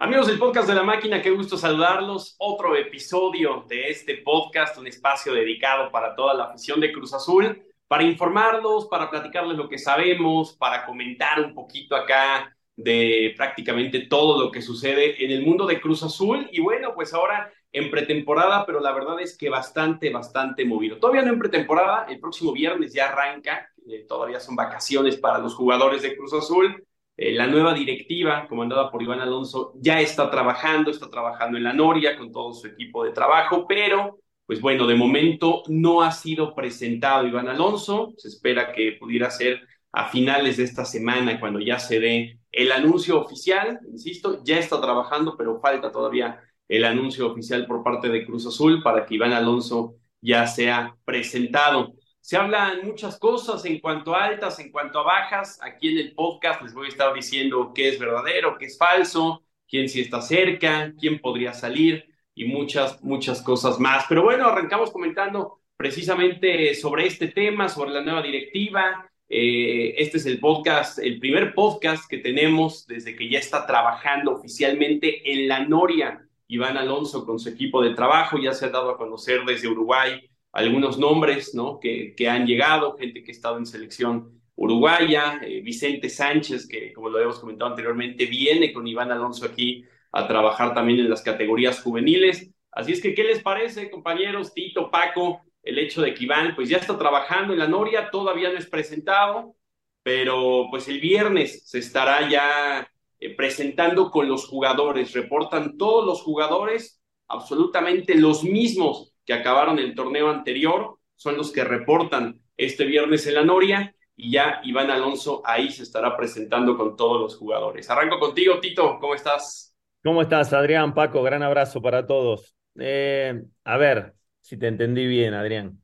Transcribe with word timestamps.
Amigos 0.00 0.28
del 0.28 0.38
podcast 0.38 0.68
de 0.68 0.76
la 0.76 0.84
máquina, 0.84 1.20
qué 1.20 1.30
gusto 1.30 1.56
saludarlos. 1.56 2.36
Otro 2.38 2.76
episodio 2.76 3.64
de 3.68 3.90
este 3.90 4.18
podcast, 4.18 4.78
un 4.78 4.86
espacio 4.86 5.34
dedicado 5.34 5.90
para 5.90 6.14
toda 6.14 6.34
la 6.34 6.44
afición 6.44 6.78
de 6.78 6.92
Cruz 6.92 7.12
Azul, 7.14 7.64
para 7.88 8.04
informarlos, 8.04 8.86
para 8.86 9.10
platicarles 9.10 9.56
lo 9.56 9.68
que 9.68 9.76
sabemos, 9.76 10.52
para 10.52 10.86
comentar 10.86 11.40
un 11.40 11.52
poquito 11.52 11.96
acá 11.96 12.56
de 12.76 13.34
prácticamente 13.36 14.02
todo 14.02 14.40
lo 14.40 14.52
que 14.52 14.62
sucede 14.62 15.24
en 15.24 15.32
el 15.32 15.42
mundo 15.42 15.66
de 15.66 15.80
Cruz 15.80 16.04
Azul. 16.04 16.48
Y 16.52 16.60
bueno, 16.60 16.94
pues 16.94 17.12
ahora 17.12 17.52
en 17.72 17.90
pretemporada, 17.90 18.64
pero 18.66 18.78
la 18.78 18.92
verdad 18.92 19.20
es 19.20 19.36
que 19.36 19.50
bastante, 19.50 20.10
bastante 20.10 20.64
movido. 20.64 20.98
Todavía 20.98 21.22
no 21.22 21.32
en 21.32 21.40
pretemporada, 21.40 22.06
el 22.08 22.20
próximo 22.20 22.52
viernes 22.52 22.92
ya 22.92 23.08
arranca, 23.08 23.68
eh, 23.90 24.06
todavía 24.08 24.38
son 24.38 24.54
vacaciones 24.54 25.16
para 25.16 25.40
los 25.40 25.56
jugadores 25.56 26.02
de 26.02 26.16
Cruz 26.16 26.34
Azul 26.34 26.84
eh, 27.18 27.32
la 27.32 27.48
nueva 27.48 27.74
directiva, 27.74 28.46
comandada 28.48 28.92
por 28.92 29.02
Iván 29.02 29.18
Alonso, 29.18 29.72
ya 29.80 30.00
está 30.00 30.30
trabajando, 30.30 30.92
está 30.92 31.10
trabajando 31.10 31.58
en 31.58 31.64
la 31.64 31.72
Noria 31.72 32.16
con 32.16 32.30
todo 32.30 32.52
su 32.54 32.68
equipo 32.68 33.02
de 33.04 33.10
trabajo, 33.10 33.66
pero, 33.68 34.20
pues 34.46 34.60
bueno, 34.60 34.86
de 34.86 34.94
momento 34.94 35.64
no 35.66 36.02
ha 36.02 36.12
sido 36.12 36.54
presentado 36.54 37.26
Iván 37.26 37.48
Alonso. 37.48 38.14
Se 38.18 38.28
espera 38.28 38.72
que 38.72 38.92
pudiera 39.00 39.30
ser 39.30 39.60
a 39.90 40.08
finales 40.08 40.58
de 40.58 40.62
esta 40.62 40.84
semana, 40.84 41.40
cuando 41.40 41.58
ya 41.58 41.80
se 41.80 41.98
dé 41.98 42.38
el 42.52 42.70
anuncio 42.70 43.20
oficial. 43.20 43.80
Insisto, 43.90 44.40
ya 44.44 44.58
está 44.58 44.80
trabajando, 44.80 45.36
pero 45.36 45.60
falta 45.60 45.90
todavía 45.90 46.40
el 46.68 46.84
anuncio 46.84 47.26
oficial 47.32 47.66
por 47.66 47.82
parte 47.82 48.08
de 48.08 48.24
Cruz 48.24 48.46
Azul 48.46 48.80
para 48.80 49.04
que 49.04 49.16
Iván 49.16 49.32
Alonso 49.32 49.96
ya 50.20 50.46
sea 50.46 50.96
presentado. 51.04 51.94
Se 52.28 52.36
hablan 52.36 52.84
muchas 52.84 53.18
cosas 53.18 53.64
en 53.64 53.80
cuanto 53.80 54.14
a 54.14 54.24
altas, 54.24 54.58
en 54.58 54.70
cuanto 54.70 54.98
a 54.98 55.02
bajas. 55.02 55.58
Aquí 55.62 55.88
en 55.88 55.96
el 55.96 56.12
podcast 56.12 56.60
les 56.60 56.74
voy 56.74 56.84
a 56.84 56.90
estar 56.90 57.14
diciendo 57.14 57.72
qué 57.74 57.88
es 57.88 57.98
verdadero, 57.98 58.58
qué 58.58 58.66
es 58.66 58.76
falso, 58.76 59.44
quién 59.66 59.88
sí 59.88 60.02
está 60.02 60.20
cerca, 60.20 60.92
quién 61.00 61.20
podría 61.20 61.54
salir 61.54 62.04
y 62.34 62.44
muchas, 62.44 63.02
muchas 63.02 63.40
cosas 63.40 63.80
más. 63.80 64.04
Pero 64.10 64.24
bueno, 64.24 64.46
arrancamos 64.46 64.90
comentando 64.90 65.62
precisamente 65.74 66.74
sobre 66.74 67.06
este 67.06 67.28
tema, 67.28 67.70
sobre 67.70 67.92
la 67.92 68.02
nueva 68.02 68.20
directiva. 68.20 69.10
Eh, 69.26 69.94
este 69.96 70.18
es 70.18 70.26
el 70.26 70.38
podcast, 70.38 70.98
el 70.98 71.20
primer 71.20 71.54
podcast 71.54 72.10
que 72.10 72.18
tenemos 72.18 72.86
desde 72.86 73.16
que 73.16 73.30
ya 73.30 73.38
está 73.38 73.66
trabajando 73.66 74.32
oficialmente 74.32 75.32
en 75.32 75.48
la 75.48 75.60
Noria. 75.60 76.28
Iván 76.46 76.76
Alonso 76.76 77.24
con 77.24 77.38
su 77.38 77.48
equipo 77.48 77.80
de 77.80 77.94
trabajo 77.94 78.36
ya 78.36 78.52
se 78.52 78.66
ha 78.66 78.68
dado 78.68 78.90
a 78.90 78.98
conocer 78.98 79.46
desde 79.46 79.68
Uruguay 79.68 80.27
algunos 80.52 80.98
nombres 80.98 81.54
¿no? 81.54 81.78
que, 81.80 82.14
que 82.16 82.28
han 82.28 82.46
llegado, 82.46 82.96
gente 82.96 83.22
que 83.22 83.30
ha 83.30 83.34
estado 83.34 83.58
en 83.58 83.66
selección 83.66 84.38
uruguaya, 84.58 85.40
eh, 85.42 85.60
Vicente 85.60 86.08
Sánchez, 86.10 86.66
que 86.66 86.92
como 86.92 87.08
lo 87.08 87.20
hemos 87.20 87.38
comentado 87.38 87.70
anteriormente, 87.70 88.26
viene 88.26 88.72
con 88.72 88.86
Iván 88.86 89.12
Alonso 89.12 89.46
aquí 89.46 89.84
a 90.10 90.26
trabajar 90.26 90.74
también 90.74 90.98
en 90.98 91.08
las 91.08 91.22
categorías 91.22 91.80
juveniles. 91.80 92.50
Así 92.72 92.92
es 92.92 93.00
que, 93.00 93.14
¿qué 93.14 93.22
les 93.22 93.40
parece, 93.40 93.88
compañeros? 93.88 94.52
Tito, 94.52 94.90
Paco, 94.90 95.42
el 95.62 95.78
hecho 95.78 96.02
de 96.02 96.12
que 96.12 96.24
Iván 96.24 96.56
pues 96.56 96.68
ya 96.68 96.78
está 96.78 96.98
trabajando 96.98 97.52
en 97.52 97.60
la 97.60 97.68
Noria, 97.68 98.10
todavía 98.10 98.50
no 98.50 98.58
es 98.58 98.66
presentado, 98.66 99.54
pero 100.02 100.66
pues 100.70 100.88
el 100.88 101.00
viernes 101.00 101.68
se 101.68 101.78
estará 101.78 102.28
ya 102.28 102.90
eh, 103.20 103.36
presentando 103.36 104.10
con 104.10 104.28
los 104.28 104.46
jugadores. 104.46 105.12
Reportan 105.12 105.76
todos 105.76 106.04
los 106.04 106.22
jugadores, 106.22 107.00
absolutamente 107.28 108.16
los 108.16 108.42
mismos 108.42 109.07
que 109.28 109.34
acabaron 109.34 109.78
el 109.78 109.94
torneo 109.94 110.30
anterior, 110.30 110.96
son 111.14 111.36
los 111.36 111.52
que 111.52 111.62
reportan 111.62 112.40
este 112.56 112.86
viernes 112.86 113.26
en 113.26 113.34
la 113.34 113.44
Noria 113.44 113.94
y 114.16 114.32
ya 114.32 114.62
Iván 114.64 114.90
Alonso 114.90 115.42
ahí 115.44 115.70
se 115.70 115.82
estará 115.82 116.16
presentando 116.16 116.78
con 116.78 116.96
todos 116.96 117.20
los 117.20 117.36
jugadores. 117.36 117.90
Arranco 117.90 118.18
contigo, 118.18 118.58
Tito, 118.58 118.96
¿cómo 118.98 119.14
estás? 119.14 119.76
¿Cómo 120.02 120.22
estás, 120.22 120.54
Adrián? 120.54 120.94
Paco, 120.94 121.22
gran 121.22 121.42
abrazo 121.42 121.82
para 121.82 122.06
todos. 122.06 122.56
Eh, 122.78 123.38
a 123.64 123.76
ver, 123.76 124.14
si 124.40 124.56
te 124.56 124.66
entendí 124.66 125.06
bien, 125.06 125.34
Adrián. 125.34 125.78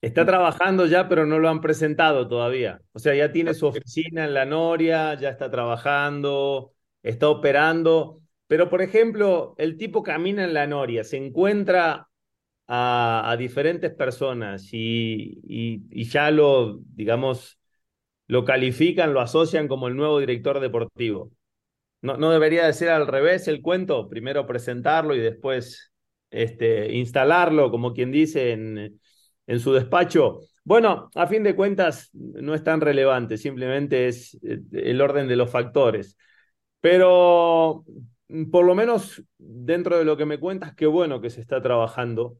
Está 0.00 0.24
trabajando 0.24 0.86
ya, 0.86 1.06
pero 1.06 1.26
no 1.26 1.38
lo 1.38 1.50
han 1.50 1.60
presentado 1.60 2.28
todavía. 2.28 2.80
O 2.94 2.98
sea, 2.98 3.14
ya 3.14 3.30
tiene 3.30 3.52
su 3.52 3.66
oficina 3.66 4.24
en 4.24 4.32
la 4.32 4.46
Noria, 4.46 5.12
ya 5.20 5.28
está 5.28 5.50
trabajando, 5.50 6.72
está 7.02 7.28
operando. 7.28 8.22
Pero, 8.46 8.70
por 8.70 8.80
ejemplo, 8.80 9.54
el 9.58 9.76
tipo 9.76 10.02
camina 10.02 10.44
en 10.44 10.54
la 10.54 10.66
Noria, 10.66 11.04
se 11.04 11.18
encuentra 11.18 12.06
a, 12.72 13.36
diferentes 13.36 13.92
personas 13.92 14.68
y, 14.72 15.40
y, 15.90 16.04
ya 16.04 16.30
lo, 16.30 16.78
digamos, 16.94 17.58
lo 18.28 18.44
califican, 18.44 19.12
lo 19.12 19.20
asocian 19.20 19.66
como 19.68 19.88
el 19.88 19.96
nuevo 19.96 20.20
director 20.20 20.60
deportivo. 20.60 21.32
No, 22.02 22.16
no 22.16 22.30
debería 22.30 22.66
de 22.66 22.72
ser 22.72 22.90
al 22.90 23.08
revés 23.08 23.48
el 23.48 23.62
cuento, 23.62 24.08
primero 24.08 24.46
presentarlo 24.46 25.16
y 25.16 25.20
después 25.20 25.92
este, 26.30 26.92
instalarlo, 26.94 27.70
como 27.72 27.92
quien 27.92 28.12
dice, 28.12 28.52
en, 28.52 29.00
en 29.48 29.60
su 29.60 29.72
despacho. 29.72 30.40
Bueno, 30.62 31.10
a 31.16 31.26
fin 31.26 31.42
de 31.42 31.56
cuentas 31.56 32.10
no 32.12 32.54
es 32.54 32.62
tan 32.62 32.80
relevante, 32.80 33.36
simplemente 33.36 34.06
es 34.08 34.38
eh, 34.44 34.60
el 34.72 35.00
orden 35.00 35.26
de 35.26 35.36
los 35.36 35.50
factores. 35.50 36.16
Pero 36.80 37.84
por 38.52 38.64
lo 38.64 38.74
menos 38.76 39.22
dentro 39.38 39.98
de 39.98 40.04
lo 40.04 40.16
que 40.16 40.26
me 40.26 40.38
cuentas, 40.38 40.74
qué 40.76 40.86
bueno 40.86 41.20
que 41.20 41.30
se 41.30 41.40
está 41.40 41.60
trabajando 41.60 42.38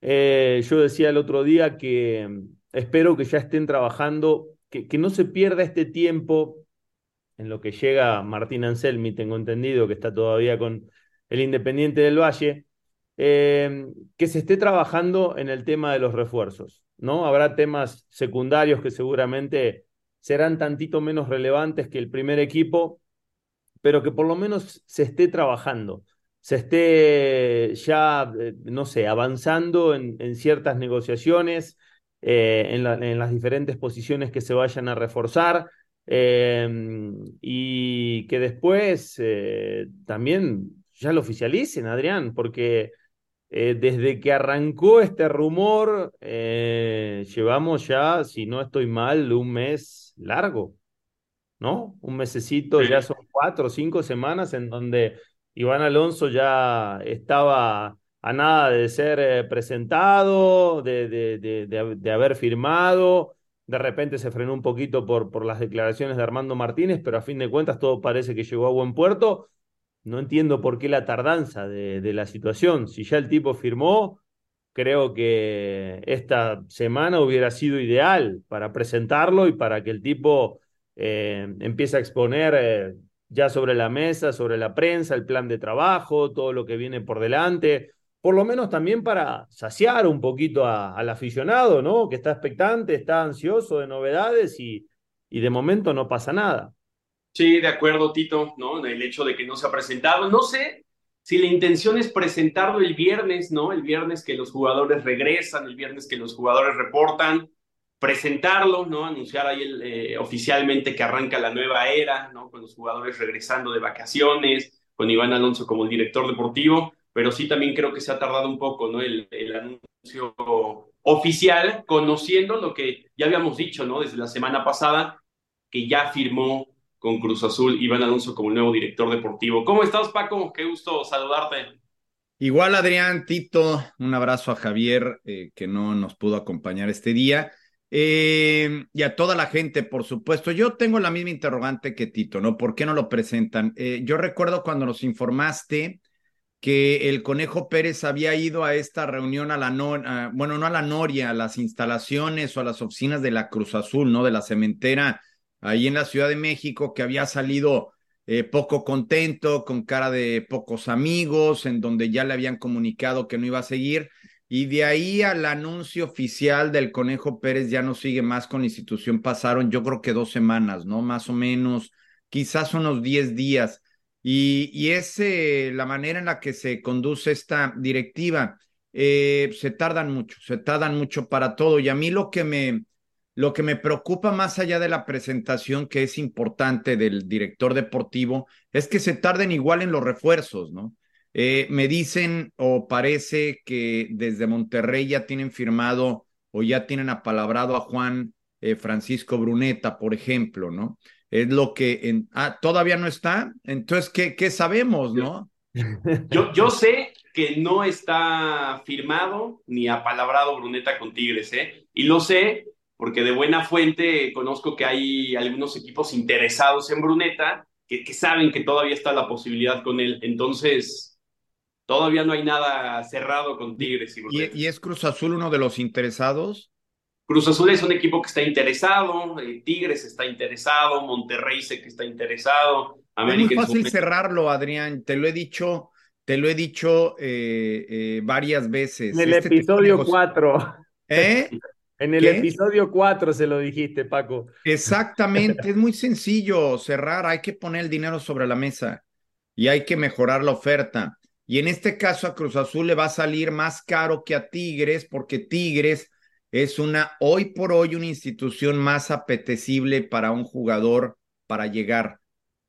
eh, 0.00 0.62
yo 0.68 0.80
decía 0.80 1.10
el 1.10 1.16
otro 1.16 1.44
día 1.44 1.76
que 1.78 2.26
mm, 2.28 2.48
espero 2.72 3.16
que 3.16 3.24
ya 3.24 3.38
estén 3.38 3.66
trabajando, 3.66 4.48
que, 4.70 4.86
no 4.98 5.10
se 5.10 5.24
pierda 5.24 5.62
este 5.62 5.84
tiempo 5.84 6.56
en 7.38 7.48
lo 7.48 7.60
que 7.60 7.72
llega 7.72 8.22
Martín 8.22 8.64
Anselmi, 8.64 9.14
tengo 9.14 9.36
entendido 9.36 9.86
que 9.86 9.94
está 9.94 10.14
todavía 10.14 10.58
con 10.58 10.90
el 11.28 11.40
Independiente 11.40 12.02
del 12.02 12.18
Valle, 12.18 12.66
eh, 13.16 13.86
que 14.16 14.26
se 14.26 14.40
esté 14.40 14.56
trabajando 14.56 15.36
en 15.38 15.48
el 15.48 15.64
tema 15.64 15.92
de 15.92 15.98
los 15.98 16.14
refuerzos, 16.14 16.84
¿no? 16.98 17.26
Habrá 17.26 17.56
temas 17.56 18.06
secundarios 18.10 18.80
que 18.82 18.90
seguramente 18.90 19.86
serán 20.20 20.58
tantito 20.58 21.00
menos 21.00 21.28
relevantes 21.28 21.88
que 21.88 21.98
el 21.98 22.10
primer 22.10 22.38
equipo, 22.38 23.00
pero 23.80 24.02
que 24.02 24.10
por 24.12 24.26
lo 24.26 24.36
menos 24.36 24.82
se 24.86 25.02
esté 25.04 25.28
trabajando 25.28 26.04
se 26.40 26.56
esté 26.56 27.74
ya, 27.74 28.32
eh, 28.38 28.54
no 28.64 28.86
sé, 28.86 29.06
avanzando 29.06 29.94
en, 29.94 30.34
ciertas 30.34 30.76
negociaciones, 30.76 31.78
eh, 32.22 32.68
en, 32.72 33.18
las 33.18 33.30
diferentes 33.30 33.76
posiciones 33.76 34.30
que 34.30 34.40
se 34.40 34.54
vayan 34.54 34.88
a 34.88 34.94
reforzar. 34.94 35.70
Em, 36.06 37.14
y 37.40 38.26
que 38.26 38.40
después 38.40 39.14
eh, 39.18 39.86
también 40.06 40.84
ya 40.94 41.12
lo 41.12 41.20
oficialicen, 41.20 41.86
Adrián, 41.86 42.34
porque 42.34 42.92
desde 43.50 44.20
que 44.20 44.32
arrancó 44.32 45.00
este 45.00 45.28
rumor, 45.28 46.12
llevamos 46.20 47.88
ya, 47.88 48.22
si 48.22 48.46
no 48.46 48.60
estoy 48.60 48.86
mal, 48.86 49.32
un 49.32 49.52
mes 49.52 50.14
largo, 50.16 50.76
¿no? 51.58 51.96
Un 52.00 52.16
mesecito, 52.16 52.80
ya 52.82 53.02
son 53.02 53.16
cuatro 53.30 53.66
o 53.66 53.70
cinco 53.70 54.04
semanas 54.04 54.54
en 54.54 54.70
donde 54.70 55.16
Iván 55.54 55.82
Alonso 55.82 56.28
ya 56.28 57.00
estaba 57.04 57.98
a 58.22 58.32
nada 58.32 58.70
de 58.70 58.88
ser 58.88 59.18
eh, 59.20 59.44
presentado, 59.44 60.82
de, 60.82 61.08
de, 61.08 61.66
de, 61.96 62.10
haber 62.12 62.36
firmado. 62.36 63.36
De 63.66 63.78
repente 63.78 64.18
se 64.18 64.30
frenó 64.30 64.52
un 64.54 64.62
poquito 64.62 65.06
por, 65.06 65.30
por 65.30 65.44
las 65.44 65.60
declaraciones 65.60 66.16
de 66.16 66.22
Armando 66.22 66.54
Martínez, 66.54 67.00
pero 67.02 67.18
a 67.18 67.22
fin 67.22 67.38
de 67.38 67.50
cuentas 67.50 67.78
todo 67.78 68.00
parece 68.00 68.34
que 68.34 68.44
llegó 68.44 68.66
a 68.66 68.70
buen 68.70 68.94
puerto. 68.94 69.48
No 70.04 70.18
entiendo 70.18 70.60
por 70.60 70.78
qué 70.78 70.88
la 70.88 71.04
tardanza 71.04 71.68
de, 71.68 72.12
la 72.12 72.26
situación. 72.26 72.88
Si 72.88 73.04
ya 73.04 73.18
el 73.18 73.28
tipo 73.28 73.54
firmó, 73.54 74.20
creo 74.72 75.14
que 75.14 76.02
esta 76.06 76.62
semana 76.68 77.20
hubiera 77.20 77.50
sido 77.50 77.80
ideal 77.80 78.42
para 78.48 78.72
presentarlo 78.72 79.46
y 79.48 79.52
para 79.52 79.82
que 79.84 79.90
el 79.90 80.02
tipo 80.02 80.60
eh, 80.96 81.54
empiece 81.60 81.96
a 81.96 82.00
exponer 82.00 82.54
eh, 82.58 82.94
ya 83.30 83.48
sobre 83.48 83.74
la 83.74 83.88
mesa, 83.88 84.32
sobre 84.32 84.58
la 84.58 84.74
prensa, 84.74 85.14
el 85.14 85.24
plan 85.24 85.48
de 85.48 85.58
trabajo, 85.58 86.32
todo 86.32 86.52
lo 86.52 86.66
que 86.66 86.76
viene 86.76 87.00
por 87.00 87.20
delante, 87.20 87.92
por 88.20 88.34
lo 88.34 88.44
menos 88.44 88.68
también 88.68 89.02
para 89.02 89.46
saciar 89.48 90.06
un 90.06 90.20
poquito 90.20 90.66
al 90.66 91.08
aficionado, 91.08 91.80
¿no? 91.80 92.08
Que 92.08 92.16
está 92.16 92.32
expectante, 92.32 92.94
está 92.94 93.22
ansioso 93.22 93.78
de 93.78 93.86
novedades 93.86 94.60
y, 94.60 94.86
y 95.30 95.40
de 95.40 95.48
momento 95.48 95.94
no 95.94 96.08
pasa 96.08 96.32
nada. 96.32 96.74
Sí, 97.32 97.60
de 97.60 97.68
acuerdo, 97.68 98.12
Tito, 98.12 98.54
¿no? 98.58 98.84
El 98.84 99.00
hecho 99.00 99.24
de 99.24 99.36
que 99.36 99.46
no 99.46 99.56
se 99.56 99.66
ha 99.66 99.70
presentado. 99.70 100.28
No 100.28 100.42
sé 100.42 100.84
si 101.22 101.38
la 101.38 101.46
intención 101.46 101.96
es 101.96 102.10
presentarlo 102.10 102.80
el 102.80 102.94
viernes, 102.94 103.52
¿no? 103.52 103.72
El 103.72 103.82
viernes 103.82 104.24
que 104.24 104.34
los 104.34 104.50
jugadores 104.50 105.04
regresan, 105.04 105.64
el 105.64 105.76
viernes 105.76 106.08
que 106.08 106.16
los 106.16 106.34
jugadores 106.34 106.76
reportan 106.76 107.48
presentarlo, 108.00 108.86
¿no? 108.86 109.04
Anunciar 109.04 109.46
ahí 109.46 109.62
el, 109.62 109.82
eh, 109.82 110.18
oficialmente 110.18 110.96
que 110.96 111.02
arranca 111.02 111.38
la 111.38 111.52
nueva 111.52 111.88
era, 111.88 112.32
¿no? 112.32 112.50
Con 112.50 112.62
los 112.62 112.74
jugadores 112.74 113.18
regresando 113.18 113.70
de 113.70 113.78
vacaciones, 113.78 114.82
con 114.96 115.10
Iván 115.10 115.34
Alonso 115.34 115.66
como 115.66 115.84
el 115.84 115.90
director 115.90 116.26
deportivo, 116.26 116.94
pero 117.12 117.30
sí 117.30 117.46
también 117.46 117.74
creo 117.74 117.92
que 117.92 118.00
se 118.00 118.10
ha 118.10 118.18
tardado 118.18 118.48
un 118.48 118.58
poco, 118.58 118.88
¿no? 118.88 119.02
El, 119.02 119.28
anuncio 119.54 120.34
oficial, 121.02 121.84
conociendo 121.86 122.56
lo 122.56 122.72
que 122.72 123.04
ya 123.16 123.26
habíamos 123.26 123.58
dicho, 123.58 123.84
¿no? 123.84 124.00
Desde 124.00 124.16
la 124.16 124.26
semana 124.26 124.64
pasada, 124.64 125.22
que 125.70 125.86
ya 125.86 126.10
firmó 126.10 126.68
con 126.98 127.20
Cruz 127.20 127.44
Azul, 127.44 127.82
Iván 127.82 128.02
Alonso 128.02 128.34
como 128.34 128.48
el 128.48 128.54
nuevo 128.54 128.72
director 128.72 129.10
deportivo. 129.10 129.64
¿Cómo 129.64 129.82
estás, 129.82 130.08
Paco? 130.08 130.52
Qué 130.54 130.64
gusto 130.64 131.04
saludarte. 131.04 131.80
Igual, 132.38 132.74
Adrián, 132.74 133.26
Tito, 133.26 133.82
un 133.98 134.14
abrazo 134.14 134.52
a 134.52 134.56
Javier, 134.56 135.20
eh, 135.24 135.50
que 135.54 135.66
no 135.66 135.94
nos 135.94 136.14
pudo 136.14 136.36
acompañar 136.36 136.88
este 136.88 137.12
día. 137.12 137.52
Eh, 137.90 138.86
y 138.92 139.02
a 139.02 139.16
toda 139.16 139.34
la 139.34 139.46
gente, 139.46 139.82
por 139.82 140.04
supuesto. 140.04 140.52
Yo 140.52 140.74
tengo 140.74 141.00
la 141.00 141.10
misma 141.10 141.30
interrogante 141.30 141.94
que 141.94 142.06
Tito, 142.06 142.40
¿no? 142.40 142.56
¿Por 142.56 142.74
qué 142.74 142.86
no 142.86 142.94
lo 142.94 143.08
presentan? 143.08 143.72
Eh, 143.76 144.02
yo 144.04 144.16
recuerdo 144.16 144.62
cuando 144.62 144.86
nos 144.86 145.02
informaste 145.02 146.00
que 146.60 147.08
el 147.08 147.22
Conejo 147.22 147.68
Pérez 147.68 148.04
había 148.04 148.34
ido 148.34 148.64
a 148.64 148.74
esta 148.74 149.06
reunión 149.06 149.50
a 149.50 149.56
la 149.56 149.70
bueno, 150.34 150.58
no 150.58 150.66
a 150.66 150.70
la 150.70 150.82
Noria, 150.82 151.30
a 151.30 151.34
las 151.34 151.58
instalaciones 151.58 152.56
o 152.56 152.60
a 152.60 152.64
las 152.64 152.82
oficinas 152.82 153.22
de 153.22 153.30
la 153.30 153.48
Cruz 153.48 153.74
Azul, 153.74 154.12
¿no? 154.12 154.22
De 154.24 154.30
la 154.30 154.42
cementera 154.42 155.20
ahí 155.60 155.86
en 155.86 155.94
la 155.94 156.04
Ciudad 156.04 156.28
de 156.28 156.36
México, 156.36 156.94
que 156.94 157.02
había 157.02 157.26
salido 157.26 157.92
eh, 158.26 158.44
poco 158.44 158.84
contento, 158.84 159.64
con 159.64 159.84
cara 159.84 160.10
de 160.10 160.46
pocos 160.48 160.88
amigos, 160.88 161.66
en 161.66 161.80
donde 161.80 162.10
ya 162.10 162.24
le 162.24 162.34
habían 162.34 162.58
comunicado 162.58 163.26
que 163.26 163.38
no 163.38 163.46
iba 163.46 163.58
a 163.58 163.62
seguir. 163.62 164.10
Y 164.52 164.66
de 164.66 164.84
ahí 164.84 165.22
al 165.22 165.44
anuncio 165.46 166.06
oficial 166.06 166.72
del 166.72 166.90
Conejo 166.90 167.38
Pérez 167.40 167.70
ya 167.70 167.82
no 167.82 167.94
sigue 167.94 168.20
más 168.20 168.48
con 168.48 168.64
institución. 168.64 169.22
Pasaron 169.22 169.70
yo 169.70 169.82
creo 169.84 170.02
que 170.02 170.12
dos 170.12 170.32
semanas, 170.32 170.84
¿no? 170.84 171.02
Más 171.02 171.28
o 171.28 171.32
menos, 171.32 171.92
quizás 172.28 172.74
unos 172.74 173.00
diez 173.00 173.36
días. 173.36 173.80
Y, 174.22 174.70
y 174.72 174.90
es 174.90 175.18
eh, 175.20 175.70
la 175.72 175.86
manera 175.86 176.18
en 176.18 176.24
la 176.24 176.40
que 176.40 176.52
se 176.52 176.82
conduce 176.82 177.30
esta 177.30 177.72
directiva. 177.76 178.58
Eh, 178.92 179.54
se 179.58 179.70
tardan 179.70 180.12
mucho, 180.12 180.36
se 180.40 180.58
tardan 180.58 180.98
mucho 180.98 181.28
para 181.28 181.54
todo. 181.54 181.78
Y 181.78 181.88
a 181.88 181.94
mí 181.94 182.10
lo 182.10 182.28
que 182.30 182.42
me, 182.42 182.82
lo 183.36 183.52
que 183.52 183.62
me 183.62 183.76
preocupa 183.76 184.32
más 184.32 184.58
allá 184.58 184.80
de 184.80 184.88
la 184.88 185.06
presentación 185.06 185.86
que 185.86 186.02
es 186.02 186.18
importante 186.18 186.96
del 186.96 187.28
director 187.28 187.72
deportivo 187.72 188.48
es 188.72 188.88
que 188.88 188.98
se 188.98 189.14
tarden 189.14 189.52
igual 189.52 189.82
en 189.82 189.92
los 189.92 190.02
refuerzos, 190.02 190.72
¿no? 190.72 190.96
Eh, 191.32 191.66
me 191.70 191.88
dicen 191.88 192.52
o 192.56 192.88
parece 192.88 193.60
que 193.64 194.08
desde 194.10 194.46
Monterrey 194.46 195.06
ya 195.06 195.26
tienen 195.26 195.52
firmado 195.52 196.26
o 196.50 196.62
ya 196.62 196.86
tienen 196.86 197.08
apalabrado 197.08 197.76
a 197.76 197.80
Juan 197.80 198.34
Francisco 198.78 199.38
Bruneta, 199.38 199.98
por 199.98 200.12
ejemplo, 200.12 200.70
¿no? 200.70 200.98
Es 201.30 201.48
lo 201.48 201.72
que 201.74 202.00
en, 202.04 202.28
ah, 202.32 202.58
todavía 202.60 202.96
no 202.96 203.06
está. 203.06 203.52
Entonces, 203.64 204.10
¿qué, 204.10 204.34
qué 204.34 204.50
sabemos, 204.50 205.14
no? 205.14 205.48
Yo, 206.28 206.52
yo 206.52 206.70
sé 206.70 207.12
que 207.32 207.56
no 207.56 207.84
está 207.84 208.82
firmado 208.84 209.62
ni 209.66 209.86
apalabrado 209.88 210.56
Bruneta 210.56 210.98
con 210.98 211.14
Tigres, 211.14 211.52
¿eh? 211.52 211.86
Y 211.94 212.04
lo 212.04 212.20
sé 212.20 212.66
porque 212.96 213.22
de 213.22 213.30
buena 213.30 213.64
fuente 213.64 214.32
conozco 214.32 214.76
que 214.76 214.84
hay 214.84 215.36
algunos 215.36 215.76
equipos 215.76 216.12
interesados 216.12 216.90
en 216.90 217.00
Bruneta 217.00 217.66
que, 217.86 218.02
que 218.04 218.12
saben 218.12 218.50
que 218.50 218.60
todavía 218.60 218.94
está 218.94 219.12
la 219.12 219.28
posibilidad 219.28 219.82
con 219.84 220.00
él. 220.00 220.18
Entonces, 220.22 221.09
todavía 221.90 222.22
no 222.22 222.34
hay 222.34 222.44
nada 222.44 223.02
cerrado 223.02 223.58
con 223.58 223.76
Tigres. 223.76 224.16
Y, 224.16 224.22
¿Y, 224.30 224.50
¿Y 224.54 224.66
es 224.66 224.78
Cruz 224.78 225.02
Azul 225.02 225.34
uno 225.34 225.50
de 225.50 225.58
los 225.58 225.80
interesados? 225.80 226.70
Cruz 227.26 227.48
Azul 227.48 227.68
es 227.70 227.82
un 227.82 227.90
equipo 227.90 228.22
que 228.22 228.28
está 228.28 228.42
interesado, 228.42 229.40
eh, 229.40 229.60
Tigres 229.64 230.04
está 230.04 230.24
interesado, 230.24 231.00
Monterrey 231.00 231.60
sé 231.62 231.82
que 231.82 231.88
está 231.88 232.04
interesado. 232.04 233.02
América 233.16 233.54
es 233.54 233.56
muy 233.56 233.66
fácil 233.66 233.90
cerrarlo, 233.90 234.50
Adrián. 234.50 235.02
Te 235.02 235.16
lo 235.16 235.26
he 235.26 235.32
dicho, 235.32 235.90
te 236.24 236.36
lo 236.36 236.48
he 236.48 236.54
dicho 236.54 237.16
eh, 237.18 237.86
eh, 237.88 238.20
varias 238.22 238.70
veces. 238.70 239.18
En 239.18 239.22
el 239.22 239.34
este 239.34 239.48
episodio 239.48 240.04
4. 240.04 240.76
¿Eh? 241.08 241.50
En 241.98 242.14
el 242.14 242.22
¿Qué? 242.22 242.38
episodio 242.38 242.90
4 242.90 243.34
se 243.34 243.46
lo 243.46 243.58
dijiste, 243.58 244.06
Paco. 244.06 244.46
Exactamente, 244.64 245.68
es 245.68 245.76
muy 245.76 245.92
sencillo 245.92 246.78
cerrar, 246.78 247.26
hay 247.26 247.42
que 247.42 247.52
poner 247.52 247.82
el 247.82 247.90
dinero 247.90 248.18
sobre 248.18 248.46
la 248.46 248.56
mesa 248.56 249.04
y 249.54 249.68
hay 249.68 249.84
que 249.84 249.98
mejorar 249.98 250.42
la 250.42 250.52
oferta. 250.52 251.18
Y 251.50 251.58
en 251.58 251.66
este 251.66 251.98
caso 251.98 252.28
a 252.28 252.36
Cruz 252.36 252.54
Azul 252.54 252.86
le 252.86 252.94
va 252.94 253.06
a 253.06 253.08
salir 253.08 253.50
más 253.50 253.82
caro 253.82 254.22
que 254.22 254.36
a 254.36 254.50
Tigres 254.50 255.04
porque 255.10 255.40
Tigres 255.40 256.08
es 256.52 256.78
una, 256.78 257.10
hoy 257.18 257.46
por 257.46 257.72
hoy, 257.72 257.96
una 257.96 258.06
institución 258.06 258.78
más 258.78 259.10
apetecible 259.10 260.04
para 260.04 260.30
un 260.30 260.44
jugador 260.44 261.18
para 261.48 261.66
llegar. 261.66 262.20